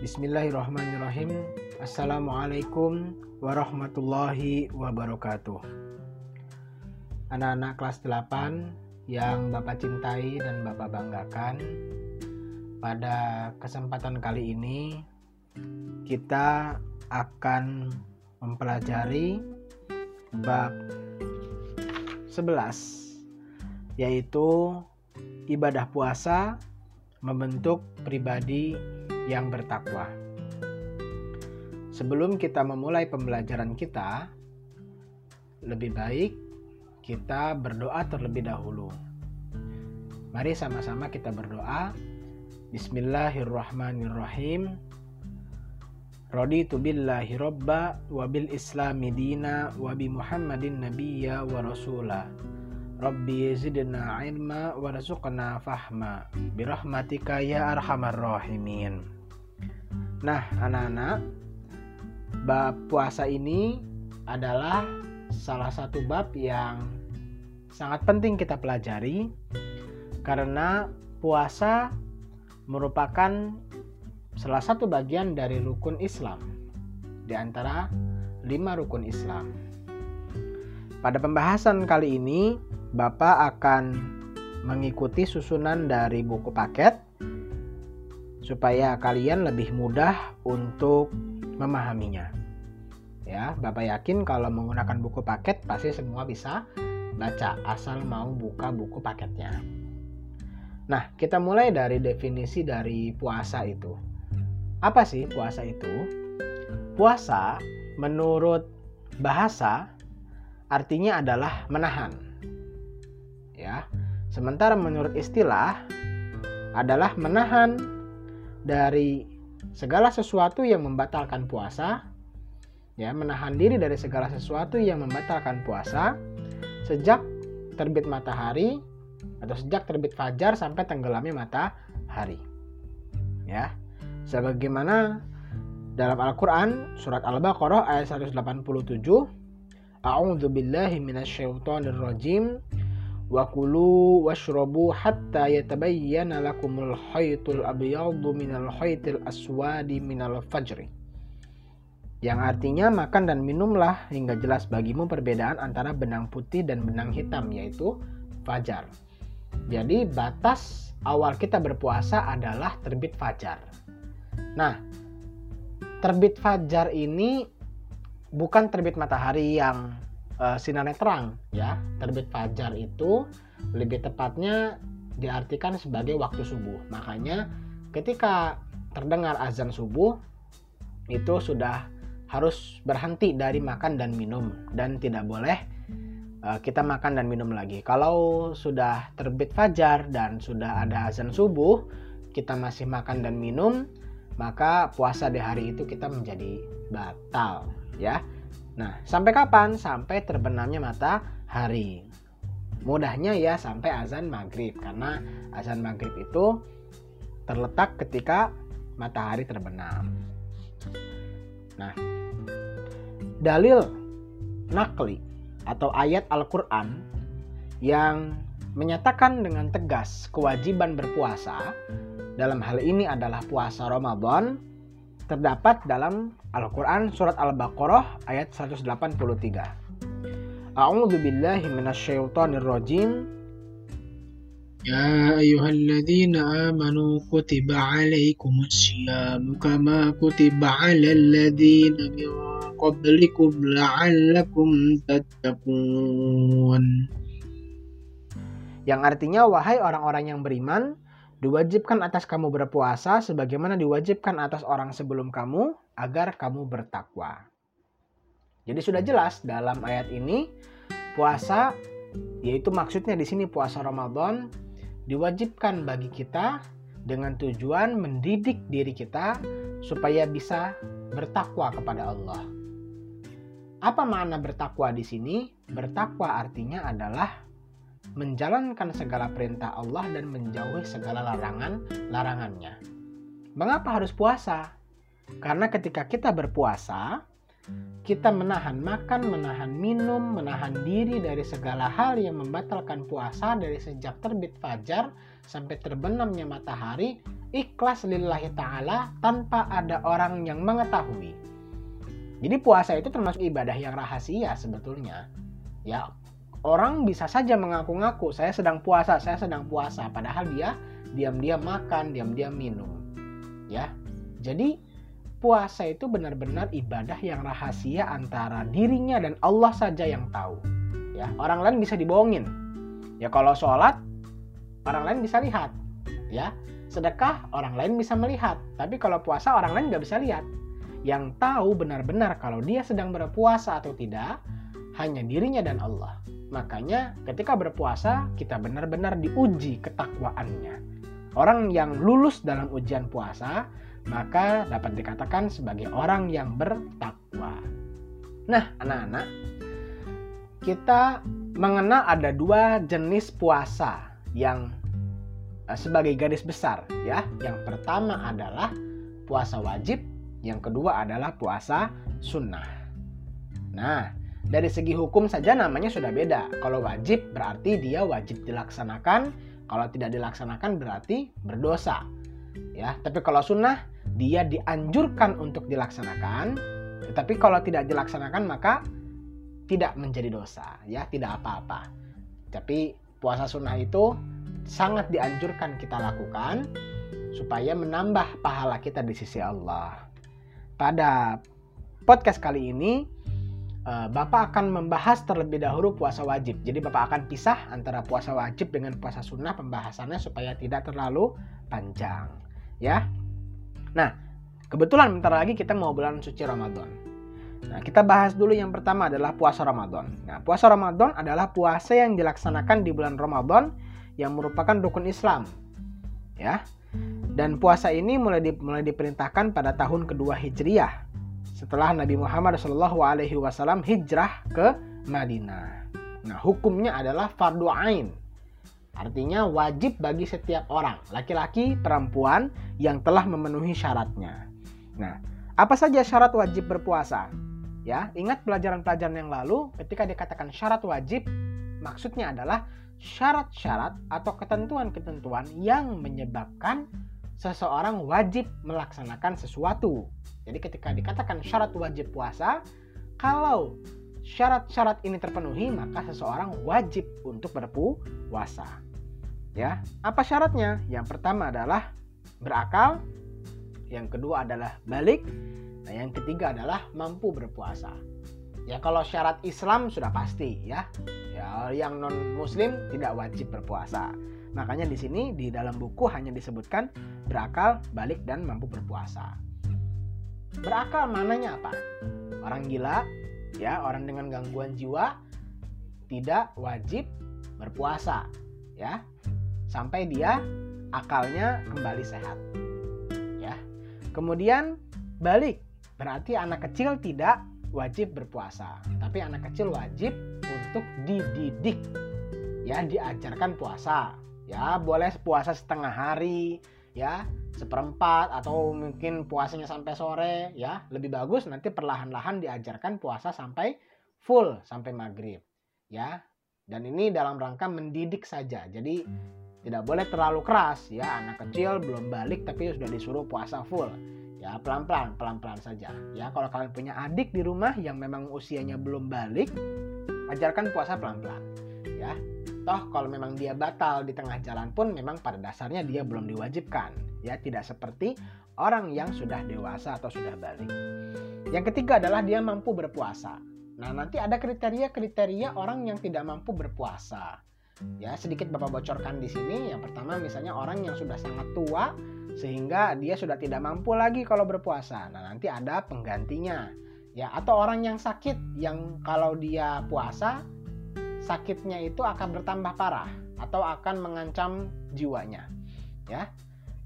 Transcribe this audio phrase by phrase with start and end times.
[0.00, 1.44] Bismillahirrahmanirrahim.
[1.76, 3.12] Assalamualaikum
[3.44, 5.60] warahmatullahi wabarakatuh.
[7.28, 11.60] Anak-anak kelas 8 yang Bapak cintai dan Bapak banggakan,
[12.80, 13.16] pada
[13.60, 15.04] kesempatan kali ini
[16.08, 16.80] kita
[17.12, 17.92] akan
[18.40, 19.36] mempelajari
[20.40, 20.72] bab
[22.24, 24.80] 11 yaitu
[25.44, 26.56] ibadah puasa
[27.20, 28.72] membentuk pribadi
[29.30, 30.10] yang bertakwa.
[31.94, 34.26] Sebelum kita memulai pembelajaran kita,
[35.62, 36.32] lebih baik
[37.06, 38.90] kita berdoa terlebih dahulu.
[40.34, 41.94] Mari sama-sama kita berdoa.
[42.74, 44.90] Bismillahirrahmanirrahim.
[46.30, 52.30] Raditu billahi robba wa bil islami dina wa bi muhammadin nabiyya wa rasula.
[53.02, 59.19] Rabbi zidna ilma warzuqna fahma birahmatika ya arhamar rahimin.
[60.20, 61.24] Nah, anak-anak,
[62.44, 63.80] bab puasa ini
[64.28, 64.84] adalah
[65.32, 66.84] salah satu bab yang
[67.72, 69.32] sangat penting kita pelajari
[70.20, 70.92] karena
[71.24, 71.96] puasa
[72.68, 73.56] merupakan
[74.36, 76.44] salah satu bagian dari rukun Islam
[77.24, 77.88] di antara
[78.44, 79.56] lima rukun Islam.
[81.00, 82.60] Pada pembahasan kali ini,
[82.92, 83.96] Bapak akan
[84.68, 87.00] mengikuti susunan dari buku paket
[88.40, 91.12] supaya kalian lebih mudah untuk
[91.60, 92.32] memahaminya.
[93.28, 96.66] Ya, Bapak yakin kalau menggunakan buku paket pasti semua bisa
[97.14, 99.54] baca asal mau buka buku paketnya.
[100.90, 103.94] Nah, kita mulai dari definisi dari puasa itu.
[104.82, 106.08] Apa sih puasa itu?
[106.98, 107.60] Puasa
[108.00, 108.66] menurut
[109.22, 109.92] bahasa
[110.72, 112.30] artinya adalah menahan
[113.60, 113.84] ya.
[114.32, 115.84] Sementara menurut istilah
[116.72, 117.99] adalah menahan
[118.64, 119.24] dari
[119.76, 122.04] segala sesuatu yang membatalkan puasa
[123.00, 126.16] ya, menahan diri dari segala sesuatu yang membatalkan puasa
[126.84, 127.22] sejak
[127.80, 128.80] terbit matahari
[129.40, 132.40] atau sejak terbit fajar sampai tenggelamnya matahari.
[133.48, 133.72] Ya.
[134.28, 135.24] Sebagaimana
[135.96, 138.36] dalam Al-Qur'an surat Al-Baqarah ayat 187
[140.00, 142.56] A'udzu billahi minasyaitonir rajim
[143.30, 150.90] wa kulu washrabu hatta yatabayyana lakumul khaytul abyadu minal khaytil aswadi minal fajri
[152.20, 157.48] yang artinya makan dan minumlah hingga jelas bagimu perbedaan antara benang putih dan benang hitam
[157.48, 157.96] yaitu
[158.44, 158.84] fajar.
[159.72, 163.56] Jadi batas awal kita berpuasa adalah terbit fajar.
[164.52, 164.76] Nah,
[166.04, 167.48] terbit fajar ini
[168.36, 169.96] bukan terbit matahari yang
[170.40, 171.76] uh, sinarnya terang ya.
[172.00, 173.28] Terbit fajar itu
[173.76, 174.80] lebih tepatnya
[175.20, 176.80] diartikan sebagai waktu subuh.
[176.88, 177.46] Makanya
[177.92, 178.56] ketika
[178.96, 180.16] terdengar azan subuh
[181.12, 181.86] itu sudah
[182.26, 184.50] harus berhenti dari makan dan minum.
[184.72, 185.58] Dan tidak boleh
[186.42, 187.84] uh, kita makan dan minum lagi.
[187.84, 191.84] Kalau sudah terbit fajar dan sudah ada azan subuh
[192.30, 193.86] kita masih makan dan minum
[194.38, 197.68] maka puasa di hari itu kita menjadi batal
[198.00, 198.24] ya
[198.80, 199.76] Nah, sampai kapan?
[199.76, 202.00] Sampai terbenamnya matahari.
[202.80, 205.20] Mudahnya ya sampai azan maghrib karena
[205.52, 206.56] azan maghrib itu
[207.44, 208.48] terletak ketika
[208.96, 210.16] matahari terbenam.
[211.76, 211.92] Nah,
[213.44, 213.84] dalil
[214.72, 215.20] nakli
[215.68, 217.04] atau ayat Al-Quran
[217.84, 218.32] yang
[218.72, 221.76] menyatakan dengan tegas kewajiban berpuasa
[222.40, 224.56] dalam hal ini adalah puasa Ramadan
[225.29, 230.77] terdapat dalam Al-Quran Surat Al-Baqarah ayat 183.
[230.77, 233.35] A'udzu billahi minasyaitonir rajim.
[234.85, 242.31] يا أيها الذين آمنوا كتب عليكم الصيام كما كتب على الذين من
[242.77, 244.69] قبلكم لعلكم
[245.09, 246.85] تتقون
[248.85, 250.98] Yang artinya wahai orang-orang yang beriman
[251.40, 257.48] Diwajibkan atas kamu berpuasa sebagaimana diwajibkan atas orang sebelum kamu agar kamu bertakwa.
[258.68, 260.52] Jadi sudah jelas dalam ayat ini
[261.16, 261.72] puasa
[262.44, 264.52] yaitu maksudnya di sini puasa Ramadan
[265.08, 266.60] diwajibkan bagi kita
[267.08, 269.40] dengan tujuan mendidik diri kita
[269.80, 270.76] supaya bisa
[271.16, 272.44] bertakwa kepada Allah.
[273.80, 275.48] Apa makna bertakwa di sini?
[275.72, 277.48] Bertakwa artinya adalah
[278.18, 282.74] menjalankan segala perintah Allah dan menjauhi segala larangan-larangannya.
[283.54, 284.74] Mengapa harus puasa?
[285.38, 287.22] Karena ketika kita berpuasa,
[288.02, 294.18] kita menahan makan, menahan minum, menahan diri dari segala hal yang membatalkan puasa dari sejak
[294.18, 295.14] terbit fajar
[295.46, 297.22] sampai terbenamnya matahari
[297.54, 301.34] ikhlas lillahi ta'ala tanpa ada orang yang mengetahui.
[302.40, 305.28] Jadi puasa itu termasuk ibadah yang rahasia sebetulnya.
[305.84, 306.08] Ya,
[306.64, 310.76] orang bisa saja mengaku-ngaku saya sedang puasa, saya sedang puasa padahal dia
[311.16, 312.90] diam-diam makan, diam-diam minum.
[313.66, 313.90] Ya.
[314.40, 314.80] Jadi
[315.40, 320.60] puasa itu benar-benar ibadah yang rahasia antara dirinya dan Allah saja yang tahu.
[321.16, 322.48] Ya, orang lain bisa dibohongin.
[323.20, 324.00] Ya kalau sholat
[324.88, 325.72] orang lain bisa lihat.
[326.32, 326.56] Ya,
[326.88, 328.56] sedekah orang lain bisa melihat.
[328.80, 330.44] Tapi kalau puasa orang lain nggak bisa lihat.
[331.04, 334.40] Yang tahu benar-benar kalau dia sedang berpuasa atau tidak
[334.96, 336.20] hanya dirinya dan Allah.
[336.50, 340.82] Makanya ketika berpuasa kita benar-benar diuji ketakwaannya.
[341.38, 343.70] Orang yang lulus dalam ujian puasa
[344.10, 347.54] maka dapat dikatakan sebagai orang yang bertakwa.
[348.50, 349.26] Nah, anak-anak,
[350.64, 351.22] kita
[351.54, 354.74] mengenal ada dua jenis puasa yang
[355.70, 357.22] eh, sebagai garis besar ya.
[357.38, 358.74] Yang pertama adalah
[359.28, 360.02] puasa wajib
[360.40, 361.92] yang kedua adalah puasa
[362.24, 362.64] sunnah.
[363.76, 364.08] Nah,
[364.48, 366.48] dari segi hukum saja namanya sudah beda.
[366.64, 369.30] Kalau wajib berarti dia wajib dilaksanakan,
[369.68, 372.02] kalau tidak dilaksanakan berarti berdosa.
[372.74, 373.86] Ya, tapi kalau sunnah
[374.18, 376.58] dia dianjurkan untuk dilaksanakan,
[377.12, 378.82] tetapi kalau tidak dilaksanakan maka
[379.70, 381.86] tidak menjadi dosa, ya, tidak apa-apa.
[382.50, 384.18] Tapi puasa sunnah itu
[384.66, 386.66] sangat dianjurkan kita lakukan
[387.30, 390.10] supaya menambah pahala kita di sisi Allah.
[390.74, 391.38] Pada
[392.02, 393.06] podcast kali ini,
[393.80, 396.60] Bapak akan membahas terlebih dahulu puasa wajib.
[396.60, 401.32] Jadi Bapak akan pisah antara puasa wajib dengan puasa sunnah pembahasannya supaya tidak terlalu
[401.72, 402.28] panjang.
[402.76, 403.08] Ya.
[403.96, 404.12] Nah,
[404.68, 406.92] kebetulan bentar lagi kita mau bulan suci Ramadan.
[407.72, 410.12] Nah, kita bahas dulu yang pertama adalah puasa Ramadan.
[410.28, 413.72] Nah, puasa Ramadan adalah puasa yang dilaksanakan di bulan Ramadan
[414.20, 415.48] yang merupakan rukun Islam.
[416.36, 416.60] Ya.
[417.32, 421.10] Dan puasa ini mulai di, mulai diperintahkan pada tahun kedua Hijriyah
[421.60, 424.72] setelah Nabi Muhammad Wasallam hijrah ke
[425.12, 425.92] Madinah.
[426.24, 428.16] Nah, hukumnya adalah fardu ain.
[428.96, 432.48] Artinya wajib bagi setiap orang, laki-laki, perempuan
[432.80, 434.48] yang telah memenuhi syaratnya.
[434.96, 435.20] Nah,
[435.60, 437.28] apa saja syarat wajib berpuasa?
[437.84, 441.28] Ya, ingat pelajaran-pelajaran yang lalu ketika dikatakan syarat wajib,
[441.84, 442.68] maksudnya adalah
[443.00, 446.88] syarat-syarat atau ketentuan-ketentuan yang menyebabkan
[447.40, 450.08] seseorang wajib melaksanakan sesuatu.
[450.44, 452.64] Jadi ketika dikatakan syarat wajib puasa,
[453.20, 453.76] kalau
[454.24, 458.66] syarat-syarat ini terpenuhi, maka seseorang wajib untuk berpuasa.
[459.52, 460.80] Ya, apa syaratnya?
[460.86, 461.90] Yang pertama adalah
[462.38, 463.02] berakal,
[463.90, 465.26] yang kedua adalah balik,
[465.84, 467.92] nah yang ketiga adalah mampu berpuasa.
[468.70, 470.86] Ya kalau syarat Islam sudah pasti ya.
[471.34, 474.14] Ya yang non muslim tidak wajib berpuasa.
[474.54, 476.86] Makanya di sini di dalam buku hanya disebutkan
[477.26, 479.49] berakal, balik dan mampu berpuasa.
[480.60, 481.72] Berakal mananya apa?
[482.44, 483.04] Orang gila,
[483.56, 485.16] ya, orang dengan gangguan jiwa
[486.08, 487.08] tidak wajib
[487.56, 488.28] berpuasa,
[488.76, 489.00] ya.
[489.70, 490.40] Sampai dia
[490.90, 492.36] akalnya kembali sehat.
[493.40, 493.54] Ya.
[494.12, 494.76] Kemudian
[495.22, 495.62] balik,
[495.96, 497.40] berarti anak kecil tidak
[497.70, 500.12] wajib berpuasa, tapi anak kecil wajib
[500.44, 501.78] untuk dididik.
[502.68, 504.14] Ya, diajarkan puasa
[504.50, 506.58] ya boleh puasa setengah hari
[506.90, 507.22] ya
[507.60, 510.88] seperempat atau mungkin puasanya sampai sore ya.
[510.88, 513.76] Lebih bagus nanti perlahan-lahan diajarkan puasa sampai
[514.24, 515.44] full sampai maghrib
[515.92, 516.16] ya.
[516.64, 518.64] Dan ini dalam rangka mendidik saja.
[518.64, 519.04] Jadi
[519.60, 521.20] tidak boleh terlalu keras ya.
[521.20, 523.92] Anak kecil belum balik tapi sudah disuruh puasa full
[524.40, 524.56] ya.
[524.64, 526.32] Pelan-pelan pelan-pelan saja ya.
[526.32, 529.52] Kalau kalian punya adik di rumah yang memang usianya belum balik
[530.32, 531.42] ajarkan puasa pelan-pelan
[531.84, 532.16] ya.
[532.64, 537.09] Toh kalau memang dia batal di tengah jalan pun memang pada dasarnya dia belum diwajibkan.
[537.20, 538.16] Ya, tidak seperti
[538.56, 540.68] orang yang sudah dewasa atau sudah balik.
[541.52, 543.36] Yang ketiga adalah dia mampu berpuasa.
[543.80, 547.40] Nah, nanti ada kriteria-kriteria orang yang tidak mampu berpuasa.
[547.96, 549.72] Ya, sedikit Bapak bocorkan di sini.
[549.72, 551.96] Yang pertama misalnya orang yang sudah sangat tua
[552.36, 555.08] sehingga dia sudah tidak mampu lagi kalau berpuasa.
[555.12, 556.72] Nah, nanti ada penggantinya.
[557.16, 560.46] Ya, atau orang yang sakit yang kalau dia puasa
[561.20, 563.08] sakitnya itu akan bertambah parah
[563.40, 565.46] atau akan mengancam jiwanya
[566.08, 566.26] ya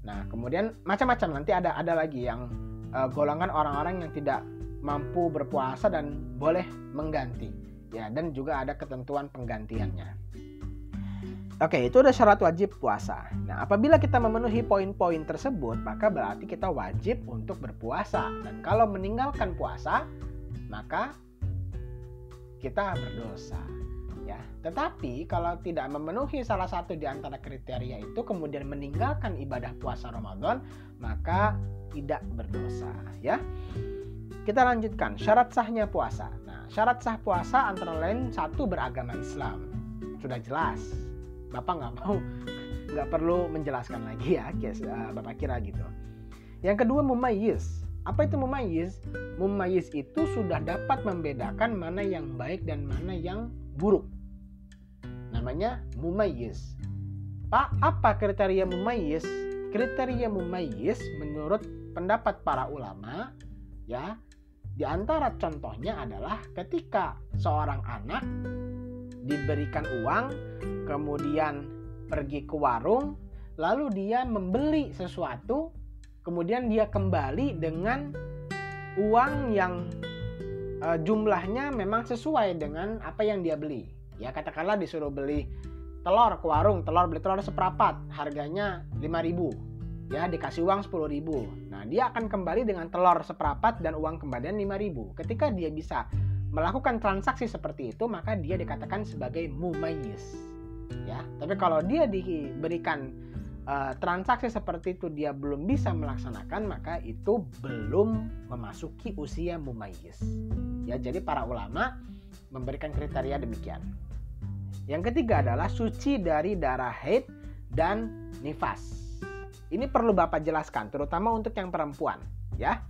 [0.05, 2.47] nah kemudian macam-macam nanti ada ada lagi yang
[2.93, 4.45] uh, golongan orang-orang yang tidak
[4.85, 7.49] mampu berpuasa dan boleh mengganti
[7.89, 10.25] ya dan juga ada ketentuan penggantiannya
[11.63, 13.31] Oke, itu udah syarat wajib puasa.
[13.47, 18.27] Nah, apabila kita memenuhi poin-poin tersebut, maka berarti kita wajib untuk berpuasa.
[18.43, 20.03] Dan kalau meninggalkan puasa,
[20.67, 21.15] maka
[22.59, 23.63] kita berdosa.
[24.25, 24.41] Ya.
[24.65, 30.65] Tetapi kalau tidak memenuhi salah satu di antara kriteria itu kemudian meninggalkan ibadah puasa Ramadan,
[30.97, 31.55] maka
[31.93, 32.91] tidak berdosa,
[33.21, 33.39] ya.
[34.45, 36.29] Kita lanjutkan syarat sahnya puasa.
[36.45, 39.69] Nah, syarat sah puasa antara lain satu beragama Islam.
[40.21, 40.81] Sudah jelas.
[41.49, 42.19] Bapak nggak mau
[42.93, 45.81] nggak perlu menjelaskan lagi ya, eh, Bapak kira gitu.
[46.61, 47.85] Yang kedua mumayyiz.
[48.05, 49.01] Apa itu mumayyiz?
[49.41, 53.49] Mumayyiz itu sudah dapat membedakan mana yang baik dan mana yang
[53.81, 54.05] buruk.
[55.45, 56.73] Namanya mumayyiz.
[57.53, 59.21] Pak, apa kriteria mumayyiz?
[59.69, 61.61] Kriteria mumayyiz menurut
[61.93, 63.29] pendapat para ulama
[63.85, 64.17] ya
[64.73, 68.25] di antara contohnya adalah ketika seorang anak
[69.21, 70.33] diberikan uang,
[70.89, 71.69] kemudian
[72.09, 73.13] pergi ke warung,
[73.61, 75.69] lalu dia membeli sesuatu,
[76.25, 78.17] kemudian dia kembali dengan
[78.97, 79.93] uang yang
[80.81, 83.94] e, jumlahnya memang sesuai dengan apa yang dia beli.
[84.19, 85.47] Ya katakanlah disuruh beli
[86.05, 89.75] telur ke warung, telur beli telur seperapat, harganya 5000
[90.13, 91.49] ya dikasih uang 10 ribu.
[91.73, 95.09] Nah dia akan kembali dengan telur seperapat dan uang kembalian 5 ribu.
[95.17, 96.05] Ketika dia bisa
[96.53, 100.37] melakukan transaksi seperti itu maka dia dikatakan sebagai mumayyiz.
[101.09, 103.09] Ya tapi kalau dia diberikan
[103.65, 110.21] uh, transaksi seperti itu dia belum bisa melaksanakan maka itu belum memasuki usia mumayyiz.
[110.85, 111.97] Ya jadi para ulama
[112.53, 113.81] memberikan kriteria demikian
[114.85, 117.25] yang ketiga adalah suci dari darah haid
[117.73, 119.05] dan nifas
[119.73, 122.21] ini perlu Bapak jelaskan, terutama untuk yang perempuan,
[122.55, 122.85] ya.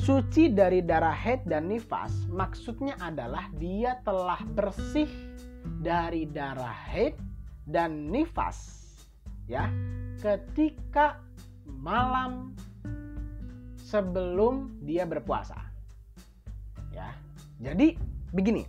[0.00, 5.10] Suci dari darah haid dan nifas maksudnya adalah dia telah bersih
[5.84, 7.20] dari darah haid
[7.68, 8.80] dan nifas
[9.44, 9.68] ya
[10.24, 11.20] ketika
[11.68, 12.56] malam
[13.76, 15.68] sebelum dia berpuasa.
[16.96, 17.12] Ya.
[17.60, 18.00] Jadi
[18.32, 18.64] begini,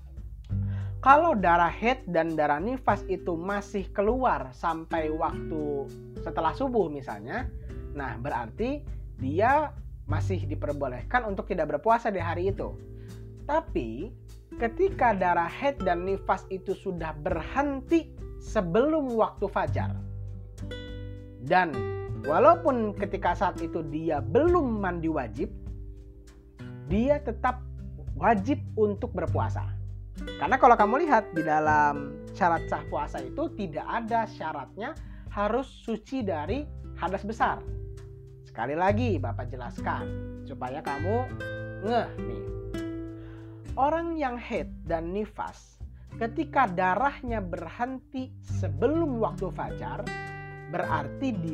[1.01, 5.89] kalau darah head dan darah nifas itu masih keluar sampai waktu
[6.21, 7.49] setelah subuh misalnya,
[7.97, 8.85] nah berarti
[9.17, 9.73] dia
[10.05, 12.77] masih diperbolehkan untuk tidak berpuasa di hari itu.
[13.49, 14.13] Tapi
[14.61, 19.97] ketika darah head dan nifas itu sudah berhenti sebelum waktu fajar.
[21.41, 21.73] Dan
[22.29, 25.49] walaupun ketika saat itu dia belum mandi wajib,
[26.85, 27.65] dia tetap
[28.13, 29.80] wajib untuk berpuasa.
[30.39, 34.97] Karena kalau kamu lihat di dalam syarat sah puasa itu tidak ada syaratnya
[35.31, 36.65] harus suci dari
[36.97, 37.61] hadas besar.
[38.45, 40.03] Sekali lagi Bapak jelaskan
[40.43, 41.17] supaya kamu
[41.87, 42.43] ngeh nih.
[43.79, 45.79] Orang yang head dan nifas
[46.19, 50.03] ketika darahnya berhenti sebelum waktu fajar
[50.71, 51.53] berarti di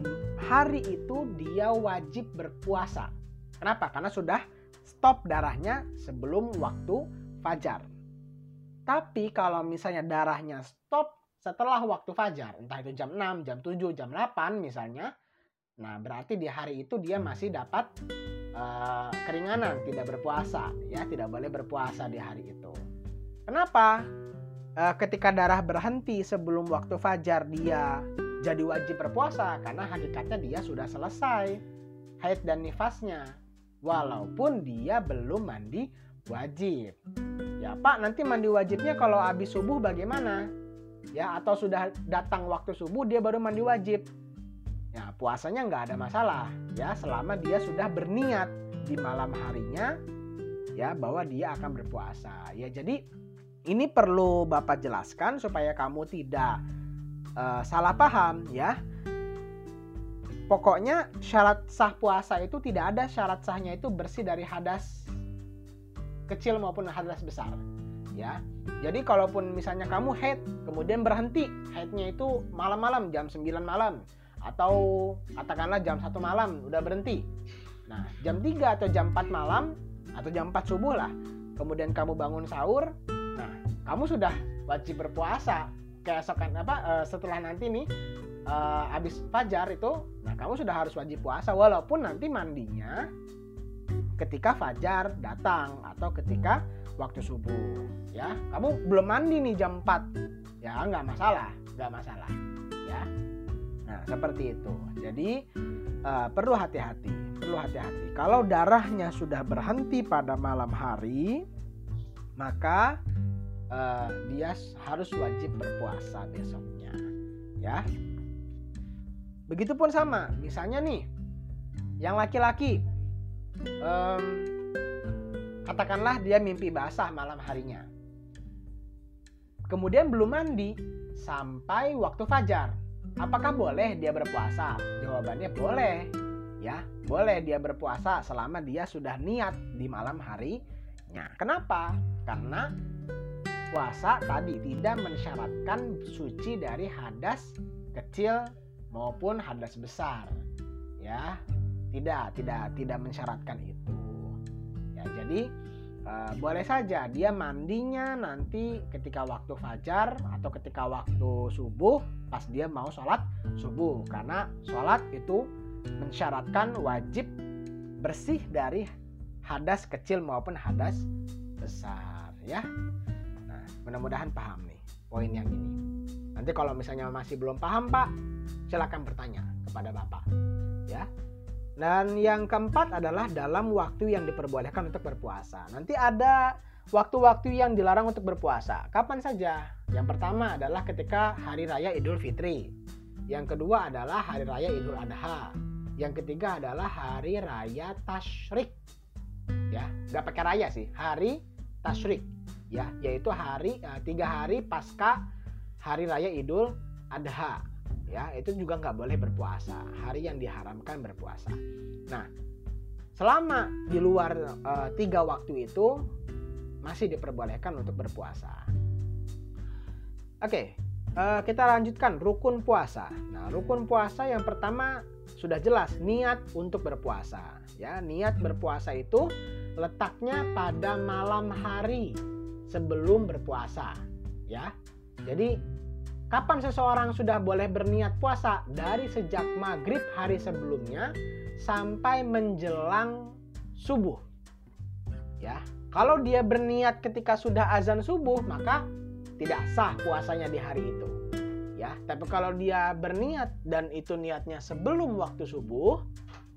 [0.50, 3.10] hari itu dia wajib berpuasa.
[3.58, 3.90] Kenapa?
[3.90, 4.42] Karena sudah
[4.86, 7.06] stop darahnya sebelum waktu
[7.42, 7.82] fajar.
[8.88, 14.10] Tapi kalau misalnya darahnya stop setelah waktu fajar, entah itu jam 6, jam 7, jam
[14.15, 15.12] 8 misalnya,
[15.75, 17.84] nah berarti di hari itu dia masih dapat
[18.56, 22.72] uh, keringanan, tidak berpuasa, ya tidak boleh berpuasa di hari itu.
[23.44, 24.08] Kenapa?
[24.79, 28.00] Uh, ketika darah berhenti sebelum waktu fajar dia
[28.39, 31.60] jadi wajib berpuasa karena hakikatnya dia sudah selesai
[32.24, 33.36] haid dan nifasnya,
[33.84, 36.94] walaupun dia belum mandi wajib.
[37.58, 40.48] Ya Pak, nanti mandi wajibnya kalau habis subuh bagaimana?
[41.16, 44.06] Ya atau sudah datang waktu subuh dia baru mandi wajib.
[44.92, 48.50] Ya puasanya nggak ada masalah ya selama dia sudah berniat
[48.88, 49.94] di malam harinya
[50.74, 52.52] ya bahwa dia akan berpuasa.
[52.54, 53.02] Ya jadi
[53.68, 56.62] ini perlu Bapak jelaskan supaya kamu tidak
[57.36, 58.80] uh, salah paham ya.
[60.48, 65.07] Pokoknya syarat sah puasa itu tidak ada syarat sahnya itu bersih dari hadas
[66.28, 67.56] kecil maupun hadas besar
[68.18, 68.42] ya.
[68.82, 74.02] Jadi kalaupun misalnya kamu head kemudian berhenti headnya itu malam-malam jam 9 malam
[74.42, 74.74] atau
[75.34, 77.22] katakanlah jam satu malam udah berhenti.
[77.88, 79.78] Nah jam 3 atau jam 4 malam
[80.18, 81.14] atau jam 4 subuh lah
[81.58, 82.90] kemudian kamu bangun sahur
[83.38, 83.50] nah
[83.86, 84.34] kamu sudah
[84.66, 85.70] wajib berpuasa.
[86.08, 87.84] Keesokan apa uh, setelah nanti nih
[88.48, 89.92] uh, habis fajar itu
[90.24, 93.12] nah kamu sudah harus wajib puasa walaupun nanti mandinya
[94.18, 96.66] ketika fajar datang atau ketika
[96.98, 98.34] waktu subuh ya.
[98.52, 102.32] Kamu belum mandi nih jam 4 ya nggak masalah nggak masalah
[102.90, 103.02] ya.
[103.86, 104.74] Nah seperti itu.
[104.98, 105.30] Jadi
[106.02, 108.12] uh, perlu hati-hati perlu hati-hati.
[108.18, 111.46] Kalau darahnya sudah berhenti pada malam hari
[112.36, 113.00] maka
[113.70, 114.52] uh, dia
[114.84, 116.92] harus wajib berpuasa besoknya
[117.62, 117.86] ya.
[119.48, 120.28] Begitupun sama.
[120.44, 121.08] Misalnya nih
[122.02, 122.84] yang laki-laki
[123.66, 124.24] um,
[125.66, 127.86] katakanlah dia mimpi basah malam harinya
[129.68, 130.72] kemudian belum mandi
[131.20, 132.72] sampai waktu fajar.
[133.20, 134.80] Apakah boleh dia berpuasa?
[135.04, 135.98] Jawabannya boleh.
[136.64, 141.28] Ya, boleh dia berpuasa selama dia sudah niat di malam harinya.
[141.38, 141.94] Kenapa?
[142.26, 142.72] Karena
[143.70, 147.58] puasa tadi tidak mensyaratkan suci dari hadas
[147.94, 148.48] kecil
[148.94, 150.30] maupun hadas besar.
[151.02, 151.38] Ya,
[151.91, 153.94] tidak, tidak, tidak mensyaratkan itu.
[154.98, 155.41] Ya, jadi
[156.08, 162.67] uh, boleh saja dia mandinya nanti ketika waktu fajar atau ketika waktu subuh pas dia
[162.67, 163.24] mau sholat
[163.56, 165.48] subuh karena sholat itu
[165.88, 167.27] mensyaratkan wajib
[168.03, 168.84] bersih dari
[169.48, 171.00] hadas kecil maupun hadas
[171.56, 172.62] besar ya.
[173.48, 175.72] Nah, mudah-mudahan paham nih poin yang ini.
[176.36, 178.10] Nanti kalau misalnya masih belum paham Pak,
[178.67, 180.24] silakan bertanya kepada Bapak
[180.91, 181.08] ya.
[181.78, 185.70] Dan yang keempat adalah dalam waktu yang diperbolehkan untuk berpuasa.
[185.70, 186.58] Nanti ada
[186.90, 188.90] waktu-waktu yang dilarang untuk berpuasa.
[188.90, 189.70] Kapan saja?
[189.94, 192.74] Yang pertama adalah ketika hari raya Idul Fitri.
[193.30, 195.54] Yang kedua adalah hari raya Idul Adha.
[196.02, 198.74] Yang ketiga adalah hari raya Tashrik.
[199.70, 201.46] Ya, nggak pakai raya sih, hari
[201.86, 202.26] Tashrik.
[202.74, 205.30] Ya, yaitu hari uh, tiga hari pasca
[205.78, 206.74] hari raya Idul
[207.14, 207.77] Adha
[208.08, 209.84] ya itu juga nggak boleh berpuasa.
[210.08, 211.52] Hari yang diharamkan berpuasa.
[212.08, 212.26] Nah
[213.18, 214.32] selama di luar
[214.64, 216.00] e, tiga waktu itu
[216.80, 218.64] masih diperbolehkan untuk berpuasa.
[220.40, 220.74] Oke
[221.12, 222.18] e, kita lanjutkan.
[222.18, 223.12] Rukun puasa.
[223.12, 225.04] Nah rukun puasa yang pertama
[225.36, 227.60] sudah jelas niat untuk berpuasa.
[227.76, 229.28] Ya niat berpuasa itu
[229.78, 232.16] letaknya pada malam hari
[232.72, 233.92] sebelum berpuasa.
[234.48, 234.72] Ya
[235.28, 235.60] jadi
[236.28, 238.60] Kapan seseorang sudah boleh berniat puasa?
[238.68, 241.16] Dari sejak maghrib hari sebelumnya
[241.56, 243.32] sampai menjelang
[243.80, 244.20] subuh.
[245.40, 248.84] Ya, kalau dia berniat ketika sudah azan subuh, maka
[249.40, 251.08] tidak sah puasanya di hari itu.
[251.80, 256.04] Ya, tapi kalau dia berniat dan itu niatnya sebelum waktu subuh,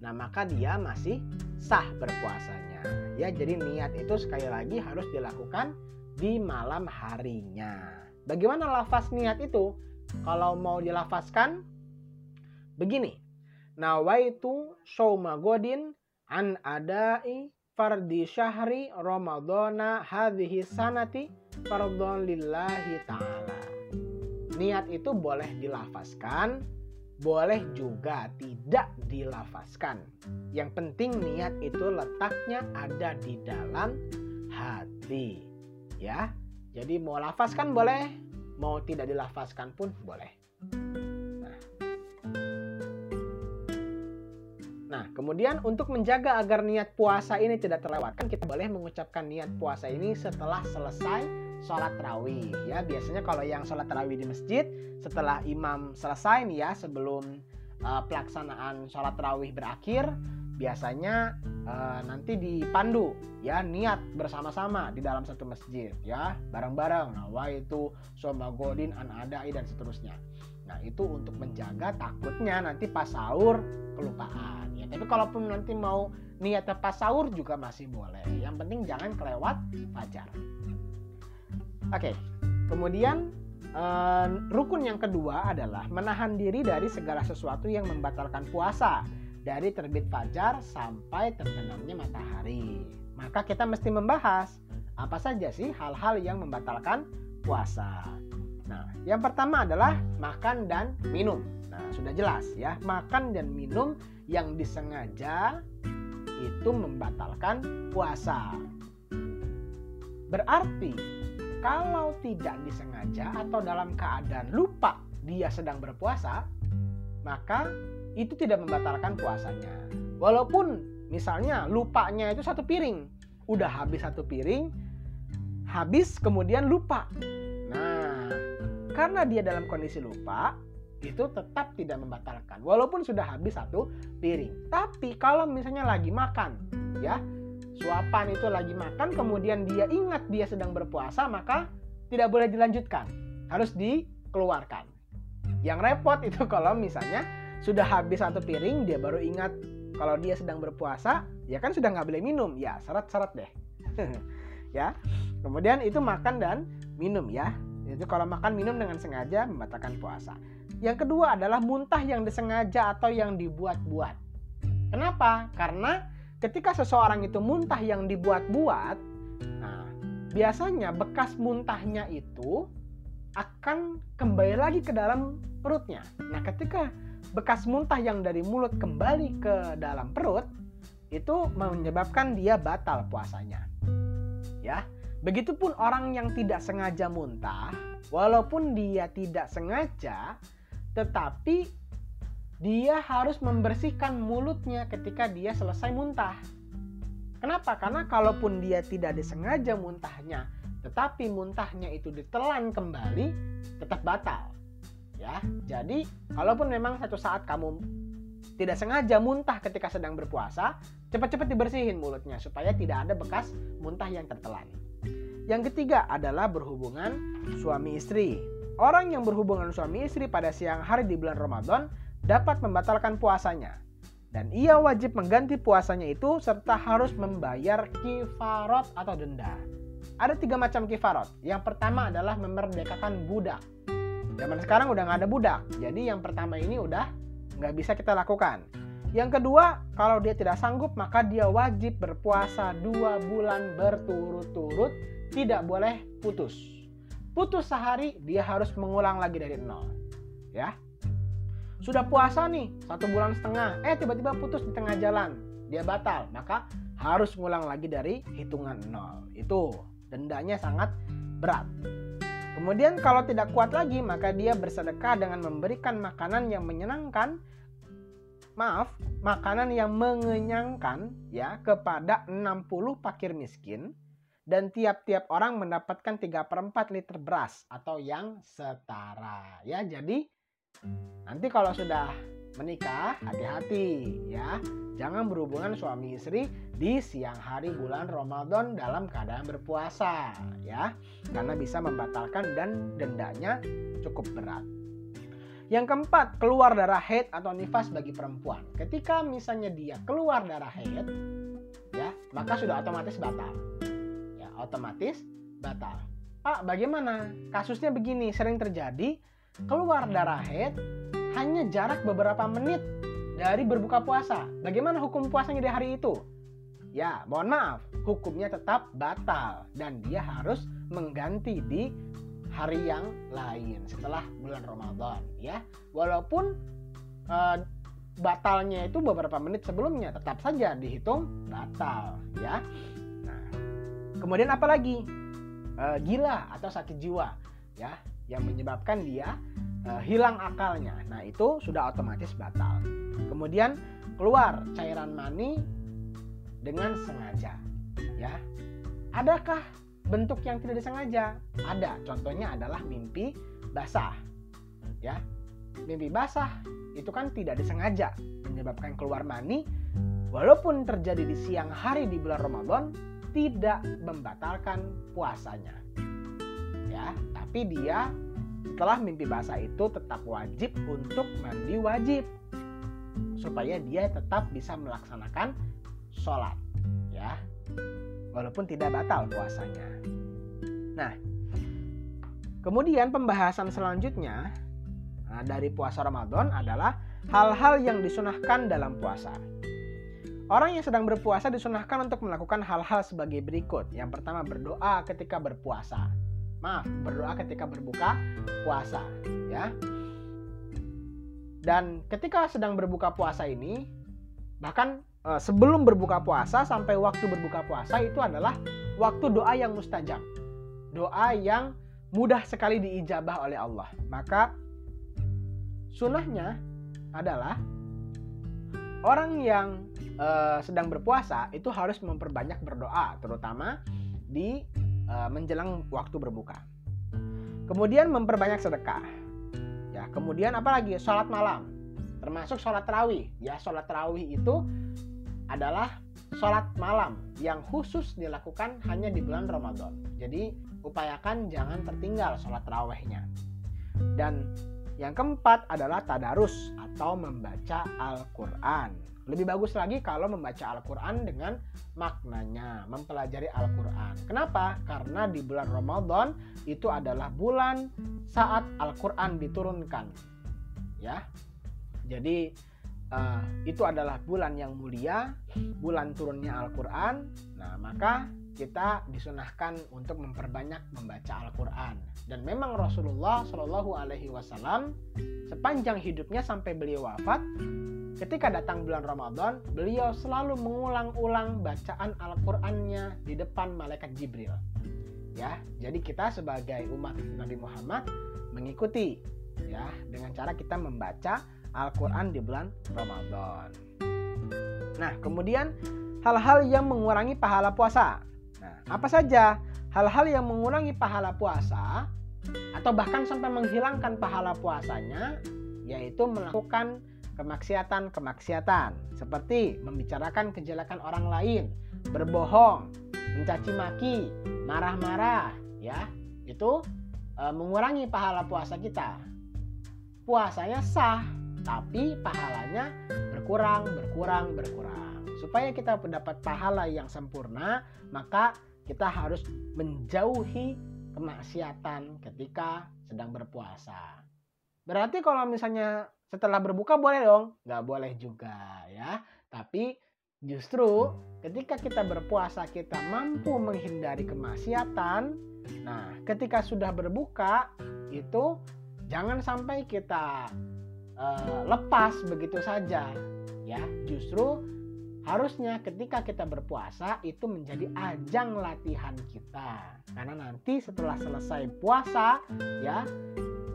[0.03, 1.23] nah maka dia masih
[1.63, 2.83] sah berpuasanya.
[3.15, 5.79] Ya, jadi niat itu sekali lagi harus dilakukan
[6.19, 8.10] di malam harinya.
[8.31, 9.75] Bagaimana lafaz niat itu?
[10.23, 11.67] Kalau mau dilafazkan
[12.79, 13.19] begini.
[13.75, 15.99] Nawaitu syauma godin
[16.31, 21.27] an adai fardi syahri ramadhana hadhihi sanati
[21.67, 23.59] fardhon lillahi ta'ala.
[24.55, 26.63] Niat itu boleh dilafazkan,
[27.27, 30.07] boleh juga tidak dilafazkan.
[30.55, 33.99] Yang penting niat itu letaknya ada di dalam
[34.55, 35.51] hati.
[35.99, 36.31] Ya,
[36.71, 38.07] jadi mau lafazkan boleh,
[38.61, 40.29] mau tidak dilafazkan pun boleh.
[41.41, 41.57] Nah.
[44.93, 49.89] nah, kemudian untuk menjaga agar niat puasa ini tidak terlewatkan, kita boleh mengucapkan niat puasa
[49.89, 51.25] ini setelah selesai
[51.65, 52.53] sholat rawih.
[52.69, 54.69] Ya, biasanya kalau yang sholat rawih di masjid,
[55.01, 57.25] setelah imam selesai nih ya, sebelum
[57.81, 60.13] uh, pelaksanaan sholat rawih berakhir,
[60.61, 67.33] biasanya uh, nanti dipandu ya niat bersama-sama di dalam satu masjid ya bareng-bareng.
[67.33, 67.89] Wah itu
[68.21, 70.13] somagodin an adai dan seterusnya.
[70.69, 73.65] Nah itu untuk menjaga takutnya nanti pas sahur
[73.97, 74.85] kelupaan ya.
[74.85, 76.13] Tapi kalaupun nanti mau
[76.45, 78.23] niat pas sahur juga masih boleh.
[78.37, 79.57] Yang penting jangan kelewat
[79.97, 80.29] fajar.
[81.91, 82.13] Oke
[82.71, 83.35] kemudian
[83.75, 89.03] uh, rukun yang kedua adalah menahan diri dari segala sesuatu yang membatalkan puasa
[89.41, 92.85] dari terbit fajar sampai terbenamnya matahari.
[93.17, 94.53] Maka kita mesti membahas
[95.01, 97.09] apa saja sih hal-hal yang membatalkan
[97.41, 98.05] puasa.
[98.69, 101.41] Nah, yang pertama adalah makan dan minum.
[101.73, 103.97] Nah, sudah jelas ya, makan dan minum
[104.29, 105.65] yang disengaja
[106.41, 108.57] itu membatalkan puasa.
[110.31, 110.95] Berarti
[111.61, 116.47] kalau tidak disengaja atau dalam keadaan lupa dia sedang berpuasa,
[117.27, 117.69] maka
[118.15, 119.71] itu tidak membatalkan puasanya.
[120.21, 123.07] Walaupun misalnya lupanya itu satu piring,
[123.51, 124.71] udah habis satu piring,
[125.67, 127.07] habis kemudian lupa.
[127.71, 128.31] Nah,
[128.93, 130.55] karena dia dalam kondisi lupa,
[131.01, 133.89] itu tetap tidak membatalkan walaupun sudah habis satu
[134.21, 134.69] piring.
[134.69, 136.61] Tapi kalau misalnya lagi makan,
[137.01, 137.17] ya,
[137.81, 141.67] suapan itu lagi makan kemudian dia ingat dia sedang berpuasa, maka
[142.13, 143.09] tidak boleh dilanjutkan.
[143.49, 144.85] Harus dikeluarkan.
[145.65, 147.25] Yang repot itu kalau misalnya
[147.61, 149.53] sudah habis satu piring dia baru ingat
[149.97, 152.57] kalau dia sedang berpuasa ya kan sudah nggak boleh minum.
[152.57, 153.51] Ya syarat-syarat deh.
[154.71, 154.95] Ya.
[155.43, 156.63] Kemudian itu makan dan
[156.95, 157.51] minum ya.
[157.91, 160.39] Itu kalau makan minum dengan sengaja membatalkan puasa.
[160.79, 164.15] Yang kedua adalah muntah yang disengaja atau yang dibuat-buat.
[164.95, 165.51] Kenapa?
[165.59, 166.07] Karena
[166.39, 168.97] ketika seseorang itu muntah yang dibuat-buat
[169.61, 169.91] nah
[170.31, 172.71] biasanya bekas muntahnya itu
[173.35, 176.03] akan kembali lagi ke dalam perutnya.
[176.19, 176.91] Nah, ketika
[177.31, 180.47] bekas muntah yang dari mulut kembali ke dalam perut,
[181.11, 183.67] itu menyebabkan dia batal puasanya.
[184.63, 184.87] Ya.
[185.21, 187.69] Begitupun orang yang tidak sengaja muntah,
[188.09, 190.41] walaupun dia tidak sengaja,
[190.97, 191.69] tetapi
[192.57, 196.41] dia harus membersihkan mulutnya ketika dia selesai muntah.
[197.37, 197.77] Kenapa?
[197.77, 200.49] Karena kalaupun dia tidak disengaja muntahnya,
[200.81, 203.27] tetapi muntahnya itu ditelan kembali,
[203.77, 204.60] tetap batal.
[205.21, 207.77] Ya, jadi kalaupun memang satu saat kamu
[208.57, 210.81] tidak sengaja muntah ketika sedang berpuasa,
[211.13, 213.53] cepat-cepat dibersihin mulutnya supaya tidak ada bekas
[213.85, 214.65] muntah yang tertelan.
[215.45, 217.21] Yang ketiga adalah berhubungan
[217.61, 218.41] suami istri.
[218.81, 221.93] Orang yang berhubungan suami istri pada siang hari di bulan Ramadan
[222.25, 223.77] dapat membatalkan puasanya.
[224.31, 229.59] Dan ia wajib mengganti puasanya itu serta harus membayar kifarot atau denda.
[230.21, 231.27] Ada tiga macam kifarot.
[231.43, 233.59] Yang pertama adalah memerdekakan budak.
[234.41, 235.61] Zaman sekarang udah nggak ada budak.
[235.77, 237.13] Jadi yang pertama ini udah
[237.61, 238.65] nggak bisa kita lakukan.
[239.13, 244.97] Yang kedua, kalau dia tidak sanggup maka dia wajib berpuasa dua bulan berturut-turut
[245.29, 246.57] tidak boleh putus.
[247.37, 249.93] Putus sehari dia harus mengulang lagi dari nol.
[250.57, 250.73] Ya.
[251.85, 255.37] Sudah puasa nih satu bulan setengah, eh tiba-tiba putus di tengah jalan,
[255.69, 256.65] dia batal, maka
[256.97, 259.21] harus mengulang lagi dari hitungan nol.
[259.37, 259.73] Itu
[260.09, 260.93] dendanya sangat
[261.41, 261.65] berat.
[262.61, 267.41] Kemudian kalau tidak kuat lagi, maka dia bersedekah dengan memberikan makanan yang menyenangkan
[268.53, 268.93] maaf,
[269.25, 272.69] makanan yang mengenyangkan ya kepada 60
[273.01, 273.97] pakir miskin
[274.45, 279.65] dan tiap-tiap orang mendapatkan 3 per 4 liter beras atau yang setara.
[279.65, 280.29] Ya, jadi
[281.25, 282.13] nanti kalau sudah
[282.61, 284.61] menikah, hati-hati ya.
[285.01, 286.45] Jangan berhubungan suami istri
[286.77, 290.93] di siang hari bulan Ramadan dalam keadaan berpuasa ya.
[291.33, 293.65] Karena bisa membatalkan dan dendanya
[294.05, 294.61] cukup berat.
[295.73, 298.61] Yang keempat, keluar darah haid atau nifas bagi perempuan.
[298.77, 301.07] Ketika misalnya dia keluar darah haid,
[301.97, 303.55] ya, maka sudah otomatis batal
[304.61, 305.25] otomatis
[305.59, 306.05] batal.
[306.41, 307.33] Pak, bagaimana?
[307.53, 309.17] Kasusnya begini, sering terjadi
[309.69, 310.73] keluar darah head
[311.35, 312.83] hanya jarak beberapa menit
[313.39, 314.45] dari berbuka puasa.
[314.61, 316.19] Bagaimana hukum puasanya di hari itu?
[316.91, 321.89] Ya, mohon maaf, hukumnya tetap batal dan dia harus mengganti di
[322.51, 325.63] hari yang lain setelah bulan Ramadan ya.
[325.95, 326.59] Walaupun
[327.31, 327.63] uh,
[328.19, 332.59] batalnya itu beberapa menit sebelumnya tetap saja dihitung batal ya.
[334.21, 335.01] Kemudian apa lagi?
[335.81, 337.33] E, gila atau sakit jiwa
[337.81, 337.97] ya
[338.31, 339.37] yang menyebabkan dia
[339.83, 340.95] e, hilang akalnya.
[341.11, 342.81] Nah, itu sudah otomatis batal.
[343.27, 343.77] Kemudian
[344.15, 345.59] keluar cairan mani
[346.63, 347.59] dengan sengaja
[348.21, 348.33] ya.
[349.11, 349.61] Adakah
[350.07, 351.35] bentuk yang tidak disengaja?
[351.67, 351.99] Ada.
[352.07, 353.35] Contohnya adalah mimpi
[353.75, 354.15] basah.
[355.03, 355.19] Ya.
[355.89, 356.63] Mimpi basah
[356.95, 358.15] itu kan tidak disengaja
[358.47, 359.67] menyebabkan keluar mani
[360.31, 362.85] walaupun terjadi di siang hari di bulan Ramadan
[363.31, 364.83] tidak membatalkan
[365.15, 365.75] puasanya.
[366.91, 367.15] Ya,
[367.51, 368.07] tapi dia
[368.63, 372.23] setelah mimpi basah itu tetap wajib untuk mandi wajib
[373.35, 375.59] supaya dia tetap bisa melaksanakan
[376.15, 376.55] sholat
[377.11, 377.35] ya
[378.31, 379.83] walaupun tidak batal puasanya
[380.95, 381.11] nah
[382.63, 384.55] kemudian pembahasan selanjutnya
[385.27, 387.03] nah, dari puasa Ramadan adalah
[387.35, 389.35] hal-hal yang disunahkan dalam puasa
[390.51, 393.87] Orang yang sedang berpuasa disunahkan untuk melakukan hal-hal sebagai berikut.
[393.95, 396.11] Yang pertama berdoa ketika berpuasa.
[396.61, 398.17] Maaf, berdoa ketika berbuka
[398.69, 399.01] puasa,
[399.49, 399.73] ya.
[401.61, 403.89] Dan ketika sedang berbuka puasa ini,
[404.61, 408.57] bahkan e, sebelum berbuka puasa sampai waktu berbuka puasa itu adalah
[409.01, 410.21] waktu doa yang mustajab.
[410.93, 411.73] Doa yang
[412.13, 413.89] mudah sekali diijabah oleh Allah.
[414.13, 414.53] Maka
[415.95, 416.59] sunnahnya
[417.17, 417.59] adalah
[419.03, 419.69] orang yang
[420.21, 423.81] uh, sedang berpuasa itu harus memperbanyak berdoa, terutama
[424.31, 424.63] di
[425.11, 426.63] uh, menjelang waktu berbuka.
[427.67, 429.03] Kemudian memperbanyak sedekah.
[429.91, 431.67] Ya, kemudian apalagi sholat malam,
[432.23, 433.27] termasuk sholat terawih.
[433.43, 434.63] Ya, sholat terawih itu
[435.51, 435.99] adalah
[436.39, 439.99] sholat malam yang khusus dilakukan hanya di bulan Ramadan.
[440.19, 440.55] Jadi
[440.87, 443.27] upayakan jangan tertinggal sholat terawihnya.
[444.15, 444.55] Dan
[445.01, 448.95] yang keempat adalah tadarus atau membaca Al-Quran.
[449.29, 451.59] Lebih bagus lagi kalau membaca Al-Quran dengan
[451.99, 454.15] maknanya, mempelajari Al-Quran.
[454.25, 454.81] Kenapa?
[454.89, 456.33] Karena di bulan Ramadan
[456.65, 457.91] itu adalah bulan
[458.31, 460.07] saat Al-Quran diturunkan.
[461.01, 461.25] Ya,
[462.09, 462.53] jadi
[463.13, 465.33] uh, itu adalah bulan yang mulia,
[465.81, 467.15] bulan turunnya Al-Quran.
[467.57, 468.29] Nah, maka
[468.61, 471.97] kita disunahkan untuk memperbanyak membaca Al-Quran
[472.29, 474.93] dan memang Rasulullah Shallallahu Alaihi Wasallam
[475.49, 477.41] sepanjang hidupnya sampai beliau wafat
[478.21, 484.53] ketika datang bulan Ramadan beliau selalu mengulang-ulang bacaan Al-Qurannya di depan malaikat Jibril.
[485.33, 488.05] Ya jadi kita sebagai umat Nabi Muhammad
[488.53, 489.17] mengikuti
[489.65, 491.41] ya dengan cara kita membaca
[491.73, 493.73] Al-Quran di bulan Ramadan.
[495.01, 495.73] Nah kemudian
[496.21, 498.21] hal-hal yang mengurangi pahala puasa.
[498.61, 499.57] Nah, apa saja
[499.97, 502.05] hal-hal yang mengurangi pahala puasa
[502.77, 505.41] atau bahkan sampai menghilangkan pahala puasanya
[505.89, 507.01] yaitu melakukan
[507.41, 511.65] kemaksiatan-kemaksiatan seperti membicarakan kejelekan orang lain,
[512.13, 512.93] berbohong,
[513.41, 514.17] mencaci maki,
[514.69, 516.05] marah-marah, ya.
[516.45, 516.85] Itu
[517.41, 519.17] e, mengurangi pahala puasa kita.
[520.29, 521.25] Puasanya sah,
[521.65, 522.93] tapi pahalanya
[523.33, 525.25] berkurang, berkurang, berkurang.
[525.41, 527.81] Supaya kita mendapat pahala yang sempurna,
[528.13, 528.53] maka
[528.85, 529.41] kita harus
[529.81, 530.77] menjauhi
[531.17, 534.21] kemaksiatan ketika sedang berpuasa.
[534.85, 537.45] Berarti kalau misalnya setelah berbuka boleh dong?
[537.67, 539.19] Nggak boleh juga ya.
[539.51, 539.99] Tapi
[540.39, 541.11] justru
[541.43, 545.35] ketika kita berpuasa kita mampu menghindari kemaksiatan.
[545.83, 547.69] Nah, ketika sudah berbuka
[548.15, 548.57] itu
[549.11, 550.47] jangan sampai kita
[551.19, 553.11] uh, lepas begitu saja
[553.67, 553.83] ya.
[554.07, 554.63] Justru
[555.21, 560.01] Harusnya ketika kita berpuasa itu menjadi ajang latihan kita.
[560.17, 562.41] Karena nanti setelah selesai puasa
[562.81, 563.05] ya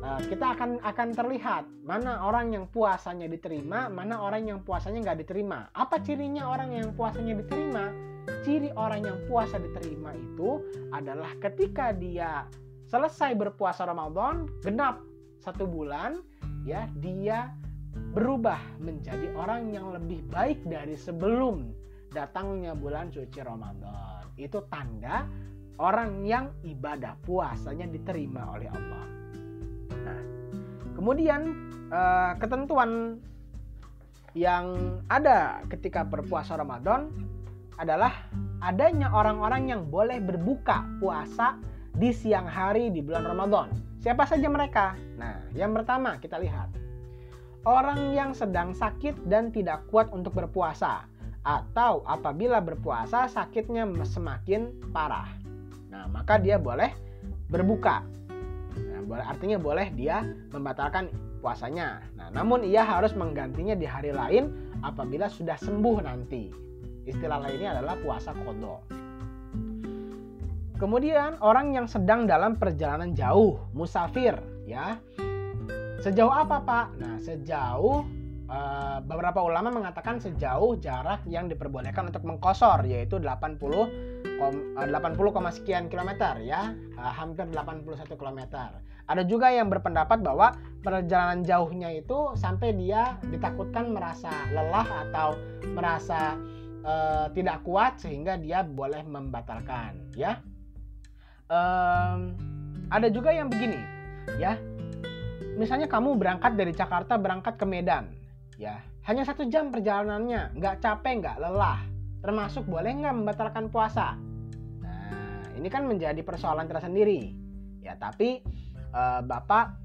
[0.02, 5.28] eh, kita akan akan terlihat mana orang yang puasanya diterima, mana orang yang puasanya nggak
[5.28, 5.70] diterima.
[5.72, 7.92] Apa cirinya orang yang puasanya diterima?
[8.42, 10.58] Ciri orang yang puasa diterima itu
[10.90, 12.50] adalah ketika dia
[12.90, 15.02] selesai berpuasa Ramadan genap
[15.42, 16.26] satu bulan
[16.66, 17.54] ya dia
[18.18, 21.70] berubah menjadi orang yang lebih baik dari sebelum
[22.10, 24.26] datangnya bulan suci Ramadan.
[24.36, 25.28] Itu tanda
[25.80, 29.06] orang yang ibadah puasanya diterima oleh Allah.
[29.92, 30.22] Nah,
[30.98, 31.42] kemudian
[31.92, 33.22] eh, ketentuan
[34.36, 37.08] yang ada ketika berpuasa Ramadan
[37.80, 38.12] adalah
[38.64, 41.60] adanya orang-orang yang boleh berbuka puasa
[41.96, 43.72] di siang hari di bulan Ramadan.
[44.04, 44.96] Siapa saja mereka?
[45.16, 46.68] Nah, yang pertama kita lihat
[47.66, 51.08] orang yang sedang sakit dan tidak kuat untuk berpuasa,
[51.46, 55.30] atau apabila berpuasa sakitnya semakin parah.
[55.94, 56.90] Nah, maka dia boleh
[57.54, 58.02] berbuka.
[59.06, 62.02] Nah, artinya boleh dia membatalkan puasanya.
[62.18, 64.50] Nah, namun ia harus menggantinya di hari lain
[64.82, 66.50] apabila sudah sembuh nanti.
[67.06, 68.82] Istilah lainnya adalah puasa kodo.
[70.76, 74.36] Kemudian orang yang sedang dalam perjalanan jauh, musafir,
[74.68, 75.00] ya.
[76.04, 76.86] Sejauh apa Pak?
[77.00, 78.04] Nah sejauh
[78.50, 85.88] uh, beberapa ulama mengatakan sejauh jarak yang diperbolehkan untuk mengkosor yaitu 80 80, eh, sekian
[85.88, 88.85] kilometer ya uh, hampir 81 kilometer.
[89.06, 95.38] Ada juga yang berpendapat bahwa perjalanan jauhnya itu sampai dia ditakutkan merasa lelah atau
[95.74, 96.38] merasa
[96.86, 100.42] uh, tidak kuat sehingga dia boleh membatalkan ya.
[101.46, 102.34] Um,
[102.90, 103.78] ada juga yang begini
[104.42, 104.58] ya
[105.56, 108.12] misalnya kamu berangkat dari Jakarta berangkat ke Medan,
[108.60, 111.80] ya hanya satu jam perjalanannya, nggak capek, nggak lelah,
[112.20, 114.20] termasuk boleh nggak membatalkan puasa.
[114.84, 117.32] Nah, ini kan menjadi persoalan tersendiri,
[117.80, 118.44] ya tapi
[118.96, 119.76] e, bapak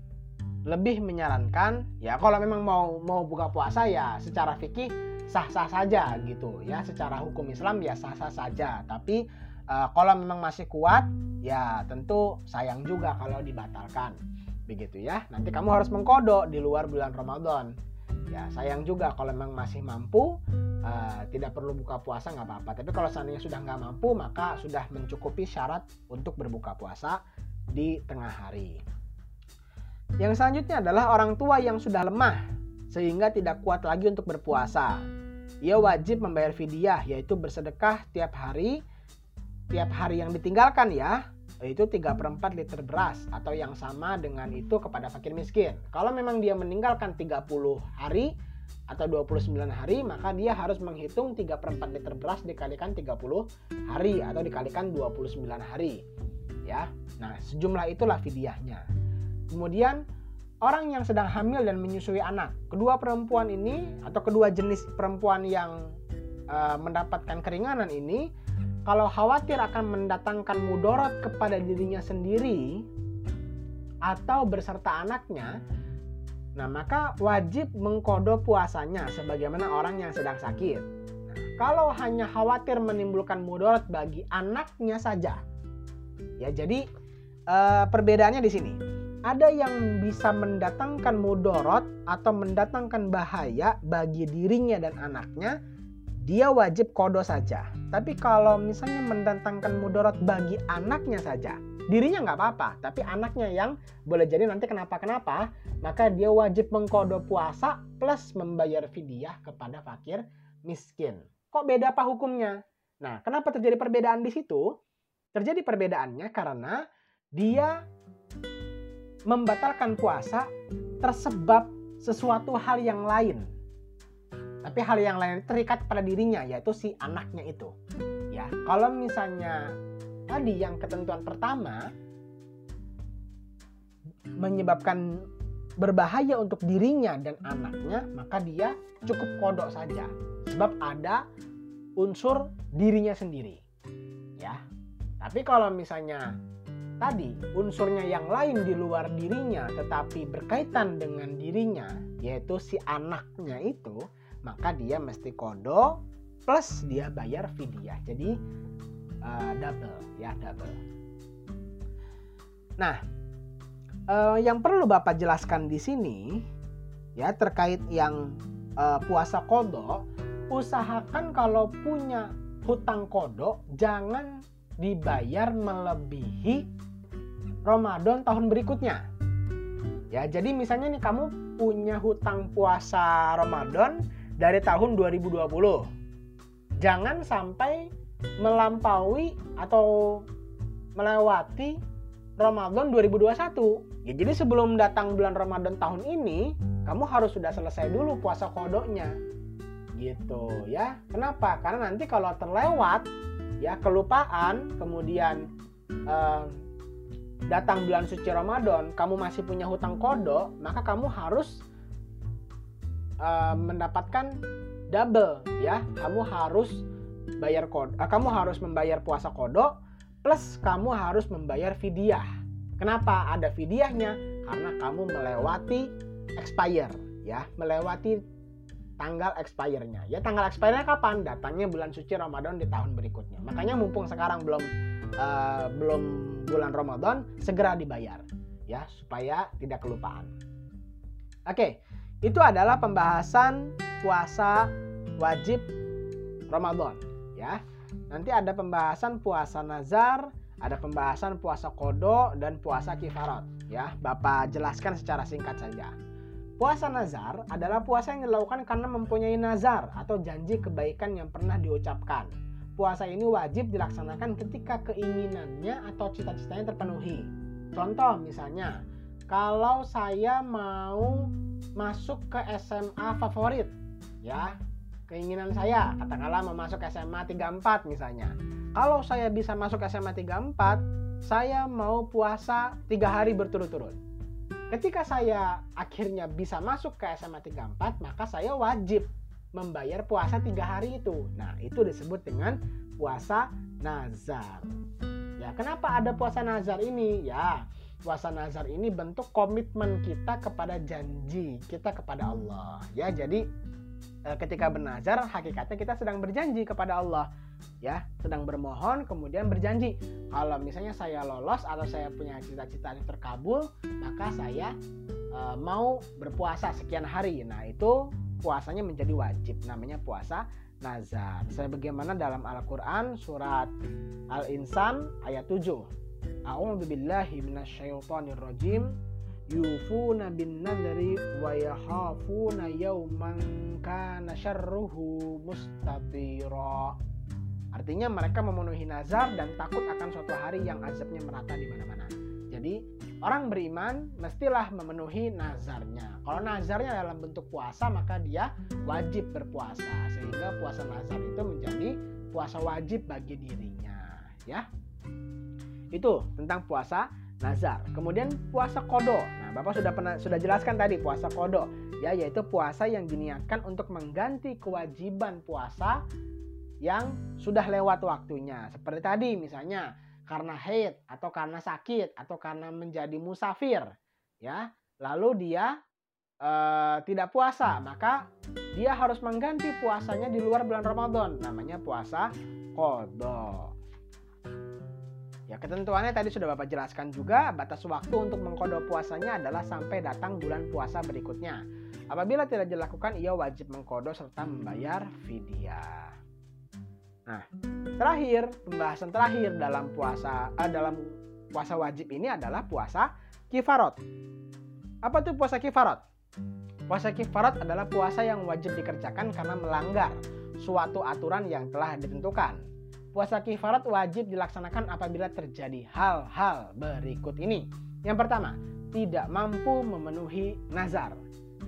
[0.63, 4.93] lebih menyarankan ya kalau memang mau mau buka puasa ya secara fikih
[5.27, 9.27] sah-sah saja gitu ya secara hukum Islam ya sah-sah saja tapi
[9.67, 11.11] e, kalau memang masih kuat
[11.43, 14.31] ya tentu sayang juga kalau dibatalkan
[14.71, 15.27] begitu ya.
[15.35, 17.75] Nanti kamu harus mengkodok di luar bulan Ramadan.
[18.31, 20.39] Ya sayang juga kalau memang masih mampu
[20.87, 22.71] uh, tidak perlu buka puasa nggak apa-apa.
[22.79, 27.27] Tapi kalau seandainya sudah nggak mampu maka sudah mencukupi syarat untuk berbuka puasa
[27.67, 28.79] di tengah hari.
[30.17, 32.49] Yang selanjutnya adalah orang tua yang sudah lemah
[32.91, 34.99] sehingga tidak kuat lagi untuk berpuasa.
[35.61, 38.83] Ia wajib membayar fidyah yaitu bersedekah tiap hari
[39.71, 44.49] tiap hari yang ditinggalkan ya itu 3 per 4 liter beras atau yang sama dengan
[44.51, 45.77] itu kepada fakir miskin.
[45.93, 47.45] Kalau memang dia meninggalkan 30
[48.01, 48.33] hari
[48.91, 53.15] atau 29 hari maka dia harus menghitung 3 per 4 liter beras dikalikan 30
[53.87, 56.03] hari atau dikalikan 29 hari
[56.67, 56.91] ya
[57.23, 58.83] nah sejumlah itulah fidyahnya
[59.51, 60.07] kemudian
[60.63, 65.91] orang yang sedang hamil dan menyusui anak kedua perempuan ini atau kedua jenis perempuan yang
[66.47, 68.31] uh, mendapatkan keringanan ini
[68.81, 72.81] kalau khawatir akan mendatangkan mudorot kepada dirinya sendiri
[74.01, 75.61] atau berserta anaknya,
[76.57, 80.81] nah maka wajib mengkodo puasanya sebagaimana orang yang sedang sakit.
[81.61, 85.45] Kalau hanya khawatir menimbulkan mudarat bagi anaknya saja.
[86.41, 86.89] Ya, jadi
[87.45, 88.73] uh, perbedaannya di sini.
[89.21, 95.61] Ada yang bisa mendatangkan mudorot atau mendatangkan bahaya bagi dirinya dan anaknya,
[96.25, 97.69] dia wajib kodo saja.
[97.93, 101.61] Tapi kalau misalnya mendatangkan mudorot bagi anaknya saja,
[101.93, 103.77] dirinya nggak apa-apa, tapi anaknya yang
[104.09, 105.53] boleh jadi nanti kenapa-kenapa,
[105.85, 110.25] maka dia wajib mengkodo puasa plus membayar fidyah kepada fakir
[110.65, 111.21] miskin.
[111.53, 112.65] Kok beda apa hukumnya?
[113.05, 114.81] Nah, kenapa terjadi perbedaan di situ?
[115.37, 116.89] Terjadi perbedaannya karena
[117.29, 117.85] dia
[119.25, 120.49] membatalkan puasa
[121.01, 121.69] tersebab
[122.01, 123.45] sesuatu hal yang lain.
[124.61, 127.73] Tapi hal yang lain terikat pada dirinya yaitu si anaknya itu.
[128.33, 129.73] Ya, kalau misalnya
[130.29, 131.89] tadi yang ketentuan pertama
[134.25, 135.21] menyebabkan
[135.81, 138.77] berbahaya untuk dirinya dan anaknya, maka dia
[139.09, 140.05] cukup kodok saja.
[140.53, 141.25] Sebab ada
[141.97, 143.61] unsur dirinya sendiri.
[144.37, 144.61] Ya.
[145.21, 146.37] Tapi kalau misalnya
[147.01, 151.89] tadi unsurnya yang lain di luar dirinya tetapi berkaitan dengan dirinya
[152.21, 154.05] yaitu si anaknya itu
[154.45, 156.05] maka dia mesti kodo
[156.45, 158.01] plus dia bayar fidyah.
[158.05, 158.37] Jadi
[159.25, 160.75] uh, double ya double.
[162.77, 162.97] Nah
[164.09, 166.19] uh, yang perlu bapak jelaskan di sini
[167.17, 168.37] ya terkait yang
[168.77, 170.05] uh, puasa kodo
[170.53, 172.29] usahakan kalau punya
[172.69, 174.45] hutang kodok jangan
[174.81, 176.65] dibayar melebihi
[177.63, 179.05] Ramadan tahun berikutnya.
[180.11, 181.23] Ya, jadi misalnya nih kamu
[181.61, 184.03] punya hutang puasa Ramadan
[184.41, 185.47] dari tahun 2020.
[186.81, 187.93] Jangan sampai
[188.41, 190.19] melampaui atau
[190.97, 191.79] melewati
[192.41, 194.09] Ramadan 2021.
[194.09, 196.57] Ya, jadi sebelum datang bulan Ramadan tahun ini,
[196.89, 199.13] kamu harus sudah selesai dulu puasa kodoknya
[200.01, 203.05] gitu ya kenapa karena nanti kalau terlewat
[203.61, 205.45] ya kelupaan kemudian
[205.93, 206.43] eh,
[207.49, 211.65] datang bulan suci Ramadan kamu masih punya hutang kodo maka kamu harus
[213.17, 214.37] eh, mendapatkan
[214.91, 216.71] double ya kamu harus
[217.41, 219.81] bayar kodo eh, kamu harus membayar puasa kodo
[220.21, 222.27] plus kamu harus membayar fidyah
[222.77, 225.89] kenapa ada fidyahnya karena kamu melewati
[226.37, 226.93] expire
[227.25, 228.21] ya melewati
[229.01, 230.05] tanggal expire-nya.
[230.13, 231.25] Ya tanggal expire-nya kapan?
[231.25, 233.41] Datangnya bulan suci Ramadan di tahun berikutnya.
[233.41, 234.61] Makanya mumpung sekarang belum
[235.17, 236.03] uh, belum
[236.49, 238.23] bulan Ramadan, segera dibayar
[238.71, 240.31] ya supaya tidak kelupaan.
[241.43, 241.83] Oke,
[242.23, 244.71] itu adalah pembahasan puasa
[245.19, 245.59] wajib
[246.47, 246.95] Ramadan
[247.35, 247.59] ya.
[248.07, 250.31] Nanti ada pembahasan puasa nazar,
[250.63, 253.99] ada pembahasan puasa kodo dan puasa kifarat ya.
[253.99, 255.91] Bapak jelaskan secara singkat saja.
[256.61, 262.29] Puasa nazar adalah puasa yang dilakukan karena mempunyai nazar atau janji kebaikan yang pernah diucapkan.
[262.81, 267.21] Puasa ini wajib dilaksanakan ketika keinginannya atau cita-citanya terpenuhi.
[267.77, 268.81] Contoh misalnya,
[269.29, 271.29] kalau saya mau
[271.77, 273.69] masuk ke SMA favorit,
[274.25, 274.57] ya,
[275.13, 278.33] keinginan saya katakanlah mau masuk SMA 34 misalnya.
[278.73, 280.57] Kalau saya bisa masuk SMA 34,
[281.21, 283.93] saya mau puasa tiga hari berturut-turut
[284.71, 289.03] Ketika saya akhirnya bisa masuk ke SMA 34, maka saya wajib
[289.51, 291.27] membayar puasa tiga hari itu.
[291.35, 292.59] Nah, itu disebut dengan
[292.95, 293.51] puasa
[293.83, 294.63] nazar.
[295.41, 297.27] Ya, kenapa ada puasa nazar ini?
[297.27, 297.65] Ya,
[298.05, 302.79] puasa nazar ini bentuk komitmen kita kepada janji kita kepada Allah.
[302.93, 303.49] Ya, jadi
[304.29, 307.33] eh, ketika bernazar, hakikatnya kita sedang berjanji kepada Allah
[307.81, 309.97] ya sedang bermohon kemudian berjanji
[310.29, 313.73] kalau misalnya saya lolos atau saya punya cita-cita yang terkabul
[314.05, 314.77] maka saya
[315.33, 320.49] e, mau berpuasa sekian hari nah itu puasanya menjadi wajib namanya puasa
[320.81, 321.45] nazar.
[321.53, 323.69] Sebagaimana dalam Al-Qur'an surat
[324.33, 326.01] Al-Insan ayat 7
[326.45, 328.93] A'udzu billahi minasyaitonir rajim.
[329.51, 333.43] Yufuna bin nadri wa yakhafuna yawman
[333.83, 336.95] kana syarruhu mustatira.
[337.75, 342.30] Artinya mereka memenuhi nazar dan takut akan suatu hari yang azabnya merata di mana-mana.
[342.51, 342.83] Jadi
[343.23, 346.19] orang beriman mestilah memenuhi nazarnya.
[346.27, 348.51] Kalau nazarnya dalam bentuk puasa maka dia
[348.85, 351.89] wajib berpuasa sehingga puasa nazar itu menjadi
[352.31, 354.67] puasa wajib bagi dirinya, ya.
[355.91, 357.11] Itu tentang puasa
[357.43, 357.83] nazar.
[357.91, 359.19] Kemudian puasa kodo.
[359.19, 361.67] Nah, Bapak sudah pernah sudah jelaskan tadi puasa kodo,
[362.05, 366.07] ya yaitu puasa yang diniatkan untuk mengganti kewajiban puasa
[366.79, 368.71] yang sudah lewat waktunya.
[368.73, 369.99] Seperti tadi misalnya
[370.31, 373.83] karena haid atau karena sakit atau karena menjadi musafir
[374.39, 374.71] ya.
[375.03, 375.81] Lalu dia
[376.39, 378.31] uh, tidak puasa, maka
[378.79, 381.43] dia harus mengganti puasanya di luar bulan Ramadan.
[381.43, 382.31] Namanya puasa
[382.79, 383.75] kodo.
[385.51, 390.39] Ya ketentuannya tadi sudah Bapak jelaskan juga batas waktu untuk mengkodo puasanya adalah sampai datang
[390.39, 391.67] bulan puasa berikutnya.
[392.07, 396.20] Apabila tidak dilakukan ia wajib mengkodo serta membayar fidyah.
[397.31, 397.47] Nah,
[397.95, 400.99] terakhir pembahasan terakhir dalam puasa eh, dalam
[401.47, 403.15] puasa wajib ini adalah puasa
[403.47, 404.03] kifarot.
[404.99, 406.03] Apa tuh puasa kifarot?
[406.91, 410.11] Puasa kifarot adalah puasa yang wajib dikerjakan karena melanggar
[410.59, 412.59] suatu aturan yang telah ditentukan.
[413.15, 417.71] Puasa kifarat wajib dilaksanakan apabila terjadi hal-hal berikut ini.
[418.03, 418.59] Yang pertama,
[418.91, 421.15] tidak mampu memenuhi nazar.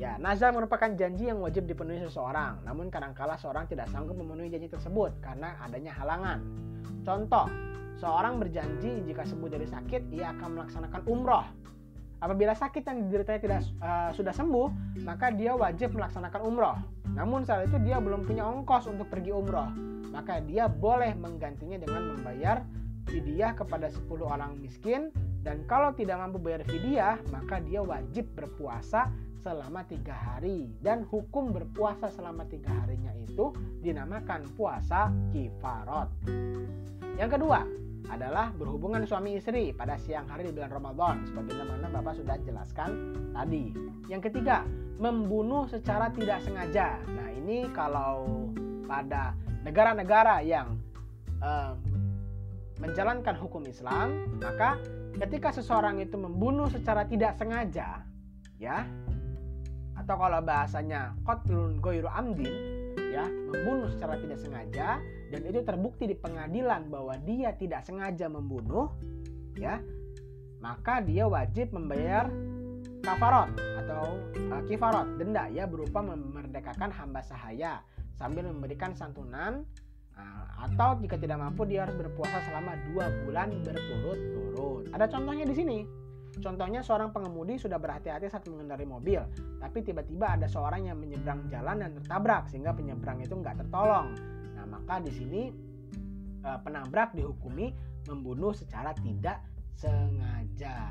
[0.01, 2.65] Ya, nazar merupakan janji yang wajib dipenuhi seseorang.
[2.65, 6.41] Namun kadangkala seorang tidak sanggup memenuhi janji tersebut karena adanya halangan.
[7.05, 7.47] Contoh,
[8.01, 11.47] seorang berjanji jika sembuh dari sakit ia akan melaksanakan umroh.
[12.23, 14.69] Apabila sakit yang dideritanya tidak uh, sudah sembuh,
[15.03, 16.79] maka dia wajib melaksanakan umroh.
[17.13, 22.13] Namun saat itu dia belum punya ongkos untuk pergi umroh maka dia boleh menggantinya dengan
[22.15, 22.61] membayar
[23.09, 25.09] fidyah kepada 10 orang miskin
[25.43, 29.09] dan kalau tidak mampu bayar fidyah maka dia wajib berpuasa
[29.43, 33.51] selama tiga hari dan hukum berpuasa selama tiga harinya itu
[33.83, 36.09] dinamakan puasa kifarot.
[37.19, 37.61] Yang kedua
[38.11, 42.91] adalah berhubungan suami istri pada siang hari di bulan Ramadan seperti mana Bapak sudah jelaskan
[43.35, 43.75] tadi.
[44.07, 44.67] Yang ketiga,
[45.03, 46.99] membunuh secara tidak sengaja.
[47.11, 48.51] Nah, ini kalau
[48.87, 49.35] pada
[49.67, 50.79] negara-negara yang
[51.43, 51.75] uh,
[52.79, 54.79] menjalankan hukum Islam, maka
[55.19, 58.03] ketika seseorang itu membunuh secara tidak sengaja,
[58.59, 58.87] ya,
[60.03, 62.51] atau kalau bahasanya qatlun goiru amdin,
[63.15, 64.99] ya, membunuh secara tidak sengaja
[65.31, 68.91] dan itu terbukti di pengadilan bahwa dia tidak sengaja membunuh,
[69.55, 69.79] ya,
[70.59, 72.27] maka dia wajib membayar
[73.03, 73.51] kafarot
[73.83, 74.19] atau
[74.55, 77.83] uh, kifarot denda ya berupa memerdekakan hamba sahaya
[78.15, 79.67] sambil memberikan santunan
[80.15, 84.87] nah, atau jika tidak mampu dia harus berpuasa selama dua bulan berturut-turut.
[84.95, 85.79] Ada contohnya di sini.
[86.41, 89.21] Contohnya seorang pengemudi sudah berhati-hati saat mengendarai mobil,
[89.61, 94.17] tapi tiba-tiba ada seorang yang menyeberang jalan dan tertabrak sehingga penyeberang itu nggak tertolong.
[94.57, 95.43] Nah maka di sini
[96.41, 97.69] eh, penabrak dihukumi
[98.09, 99.45] membunuh secara tidak
[99.77, 100.89] sengaja,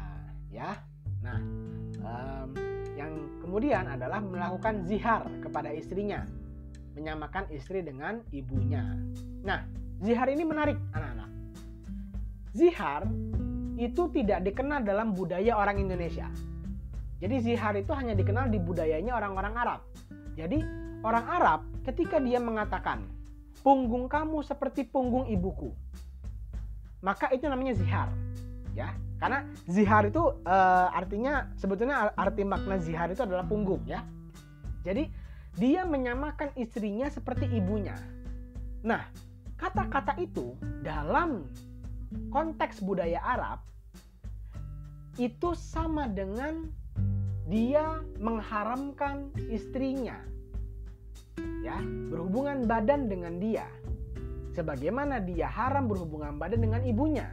[0.54, 0.78] ya.
[1.26, 1.42] Nah
[2.94, 6.22] yang kemudian adalah melakukan zihar kepada istrinya
[6.96, 8.84] menyamakan istri dengan ibunya.
[9.48, 9.64] Nah,
[10.04, 11.30] zihar ini menarik anak-anak.
[12.52, 13.08] Zihar
[13.82, 16.30] itu tidak dikenal dalam budaya orang Indonesia.
[17.18, 19.82] Jadi zihar itu hanya dikenal di budayanya orang-orang Arab.
[20.38, 20.62] Jadi
[21.02, 23.02] orang Arab ketika dia mengatakan
[23.66, 25.74] punggung kamu seperti punggung ibuku,
[27.02, 28.10] maka itu namanya zihar.
[28.78, 34.06] Ya, karena zihar itu uh, artinya sebetulnya arti makna zihar itu adalah punggung ya.
[34.86, 35.10] Jadi
[35.58, 37.98] dia menyamakan istrinya seperti ibunya.
[38.82, 39.06] Nah,
[39.62, 41.46] kata-kata itu dalam
[42.34, 43.71] konteks budaya Arab
[45.20, 46.72] itu sama dengan
[47.52, 50.16] dia mengharamkan istrinya.
[51.66, 51.76] Ya
[52.08, 53.68] berhubungan badan dengan dia.
[54.56, 57.28] Sebagaimana dia haram berhubungan badan dengan ibunya.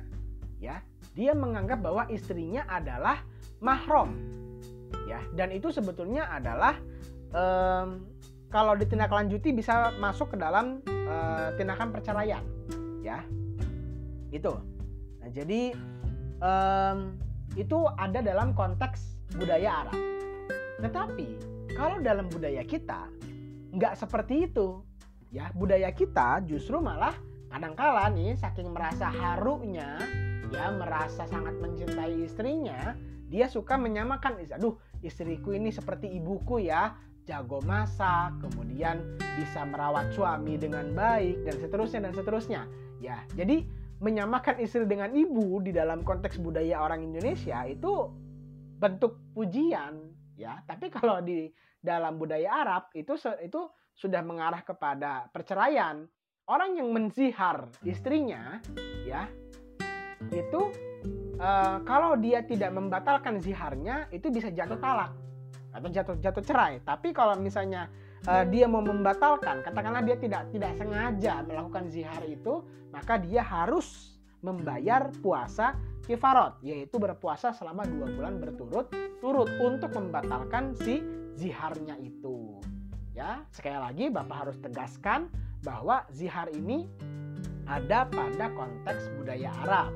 [0.58, 0.82] Ya
[1.14, 3.22] dia menganggap bahwa istrinya adalah
[3.62, 4.18] mahram.
[5.06, 6.74] Ya dan itu sebetulnya adalah
[7.30, 8.02] um,
[8.48, 12.42] kalau ditindaklanjuti bisa masuk ke dalam uh, tindakan perceraian.
[13.06, 13.22] Ya
[14.34, 14.50] itu.
[15.22, 15.74] Nah jadi
[16.42, 17.27] um,
[17.58, 19.98] itu ada dalam konteks budaya Arab
[20.78, 21.28] tetapi
[21.74, 23.10] kalau dalam budaya kita
[23.74, 24.80] nggak seperti itu
[25.34, 27.12] ya budaya kita justru malah
[27.50, 29.98] kadangkala nih saking merasa harunya
[30.54, 32.94] ya merasa sangat mencintai istrinya
[33.28, 36.96] dia suka menyamakan aduh istriku ini seperti ibuku ya
[37.28, 39.04] jago masak, kemudian
[39.36, 42.62] bisa merawat suami dengan baik dan seterusnya dan seterusnya.
[43.04, 43.68] Ya, jadi
[43.98, 48.10] menyamakan istri dengan ibu di dalam konteks budaya orang Indonesia itu
[48.78, 49.98] bentuk pujian,
[50.38, 50.62] ya.
[50.62, 51.50] Tapi kalau di
[51.82, 53.60] dalam budaya Arab itu itu
[53.98, 56.06] sudah mengarah kepada perceraian.
[56.48, 58.56] Orang yang menzihar istrinya,
[59.04, 59.28] ya,
[60.32, 60.72] itu
[61.36, 65.12] uh, kalau dia tidak membatalkan ziharnya itu bisa jatuh talak
[65.74, 66.80] atau jatuh jatuh cerai.
[66.86, 67.92] Tapi kalau misalnya
[68.26, 74.18] uh, dia mau membatalkan, katakanlah dia tidak tidak sengaja melakukan zihar itu, maka dia harus
[74.42, 81.04] membayar puasa kifarot, yaitu berpuasa selama dua bulan berturut-turut untuk membatalkan si
[81.38, 82.58] ziharnya itu.
[83.14, 85.26] Ya, sekali lagi Bapak harus tegaskan
[85.66, 86.86] bahwa zihar ini
[87.66, 89.90] ada pada konteks budaya Arab.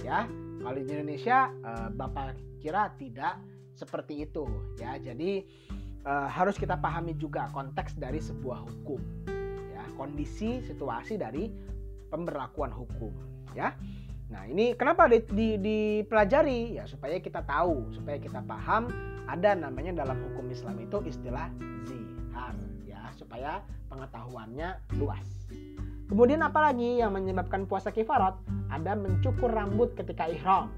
[0.00, 0.24] Ya,
[0.58, 3.38] kalau di Indonesia eh, Bapak kira tidak
[3.74, 4.44] seperti itu
[4.78, 5.42] ya jadi
[6.06, 9.00] uh, harus kita pahami juga konteks dari sebuah hukum
[9.74, 9.82] ya.
[9.94, 11.50] Kondisi situasi dari
[12.10, 13.12] pemberlakuan hukum
[13.54, 13.74] ya.
[14.32, 16.80] Nah ini kenapa di, di, dipelajari?
[16.80, 18.88] Ya supaya kita tahu supaya kita paham
[19.28, 21.52] ada namanya dalam hukum Islam itu istilah
[21.86, 22.56] zihar
[22.88, 23.00] ya.
[23.14, 23.60] Supaya
[23.92, 25.28] pengetahuannya luas.
[26.08, 28.36] Kemudian apalagi yang menyebabkan puasa kifarat?
[28.68, 30.68] Ada mencukur rambut ketika ihram.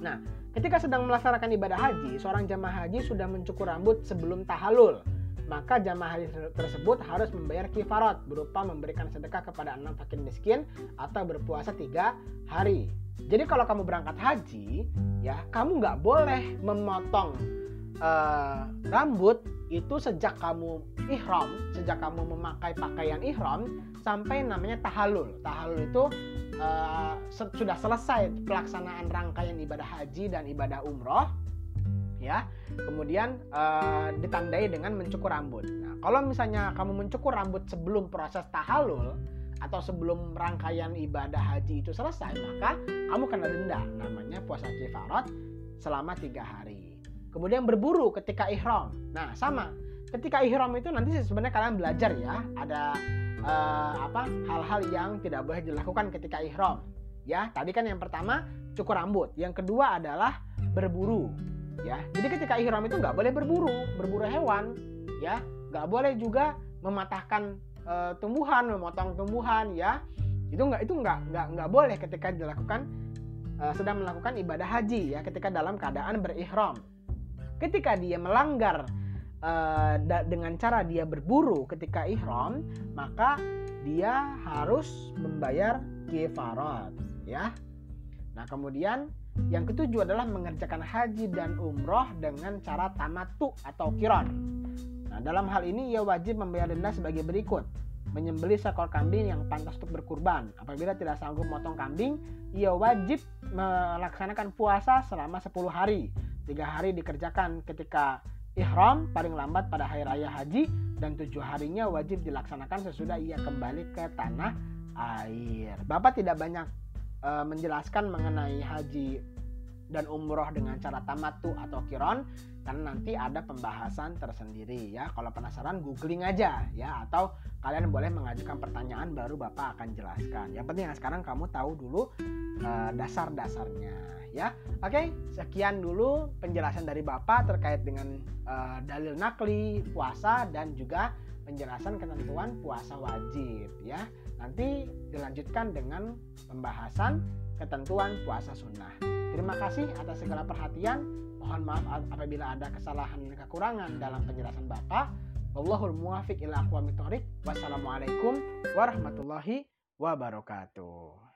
[0.00, 4.98] Nah Ketika sedang melaksanakan ibadah haji, seorang jamaah haji sudah mencukur rambut sebelum tahalul.
[5.46, 6.26] Maka jamaah haji
[6.58, 10.66] tersebut harus membayar kifarat berupa memberikan sedekah kepada enam fakir miskin
[10.98, 12.18] atau berpuasa tiga
[12.50, 12.90] hari.
[13.30, 14.90] Jadi kalau kamu berangkat haji,
[15.22, 17.38] ya kamu nggak boleh memotong
[18.02, 20.82] uh, rambut itu sejak kamu
[21.14, 21.46] ihram,
[21.78, 25.30] sejak kamu memakai pakaian ihram sampai namanya tahalul.
[25.46, 26.04] Tahalul itu
[26.60, 31.26] uh, sudah selesai pelaksanaan rangkaian ibadah haji dan ibadah umroh,
[32.20, 32.44] ya.
[32.76, 35.66] Kemudian uh, ditandai dengan mencukur rambut.
[35.66, 39.16] Nah, kalau misalnya kamu mencukur rambut sebelum proses tahalul
[39.60, 43.80] atau sebelum rangkaian ibadah haji itu selesai, maka kamu kena denda.
[43.98, 45.28] Namanya puasa kifarat
[45.80, 47.00] selama tiga hari.
[47.32, 48.92] Kemudian berburu ketika ihram.
[49.16, 49.72] Nah, sama.
[50.10, 52.98] Ketika ihram itu nanti sebenarnya kalian belajar ya, ada
[53.44, 56.84] uh, apa hal-hal yang tidak boleh dilakukan ketika ihram.
[57.28, 60.40] Ya, tadi kan yang pertama cukur rambut, yang kedua adalah
[60.72, 61.30] berburu.
[61.84, 64.76] Ya, jadi ketika ihram itu nggak boleh berburu, berburu hewan.
[65.20, 69.76] Ya, nggak boleh juga mematahkan uh, tumbuhan, memotong tumbuhan.
[69.76, 70.00] Ya,
[70.48, 72.88] itu nggak itu nggak nggak nggak boleh ketika dilakukan
[73.60, 76.76] uh, sedang melakukan ibadah haji ya, ketika dalam keadaan berihram
[77.60, 78.88] ketika dia melanggar
[79.44, 79.96] uh,
[80.28, 83.40] dengan cara dia berburu ketika ihram maka
[83.84, 86.92] dia harus membayar kifarat
[87.24, 87.52] ya.
[88.36, 89.08] Nah kemudian
[89.48, 94.26] yang ketujuh adalah mengerjakan haji dan umroh dengan cara tamatu atau kiron.
[95.08, 97.64] Nah dalam hal ini ia wajib membayar denda sebagai berikut.
[98.10, 100.50] Menyembeli seekor kambing yang pantas untuk berkurban.
[100.58, 102.18] Apabila tidak sanggup motong kambing,
[102.50, 103.22] ia wajib
[103.54, 106.10] melaksanakan puasa selama 10 hari.
[106.42, 108.18] Tiga hari dikerjakan ketika
[108.60, 110.68] ihram paling lambat pada hari raya haji
[111.00, 114.52] dan tujuh harinya wajib dilaksanakan sesudah ia kembali ke tanah
[115.24, 115.80] air.
[115.88, 116.68] Bapak tidak banyak
[117.24, 119.24] uh, menjelaskan mengenai haji
[119.90, 122.22] dan umroh dengan cara tamatu atau kiron
[122.62, 125.10] karena nanti ada pembahasan tersendiri ya.
[125.10, 130.54] Kalau penasaran googling aja ya atau kalian boleh mengajukan pertanyaan baru Bapak akan jelaskan.
[130.54, 132.02] Yang penting sekarang kamu tahu dulu
[132.62, 133.94] uh, dasar-dasarnya
[134.30, 134.54] ya.
[134.80, 138.16] Oke, sekian dulu penjelasan dari Bapak terkait dengan
[138.46, 141.12] uh, dalil nakli, puasa dan juga
[141.44, 144.06] penjelasan ketentuan puasa wajib ya.
[144.40, 146.16] Nanti dilanjutkan dengan
[146.48, 147.20] pembahasan
[147.60, 148.96] ketentuan puasa sunnah.
[149.36, 151.04] Terima kasih atas segala perhatian.
[151.36, 155.12] Mohon maaf apabila ada kesalahan dan kekurangan dalam penjelasan Bapak.
[155.52, 156.96] Wallahul muwafiq ila aqwamit
[157.44, 158.38] Wassalamualaikum
[158.72, 159.68] warahmatullahi
[160.00, 161.29] wabarakatuh.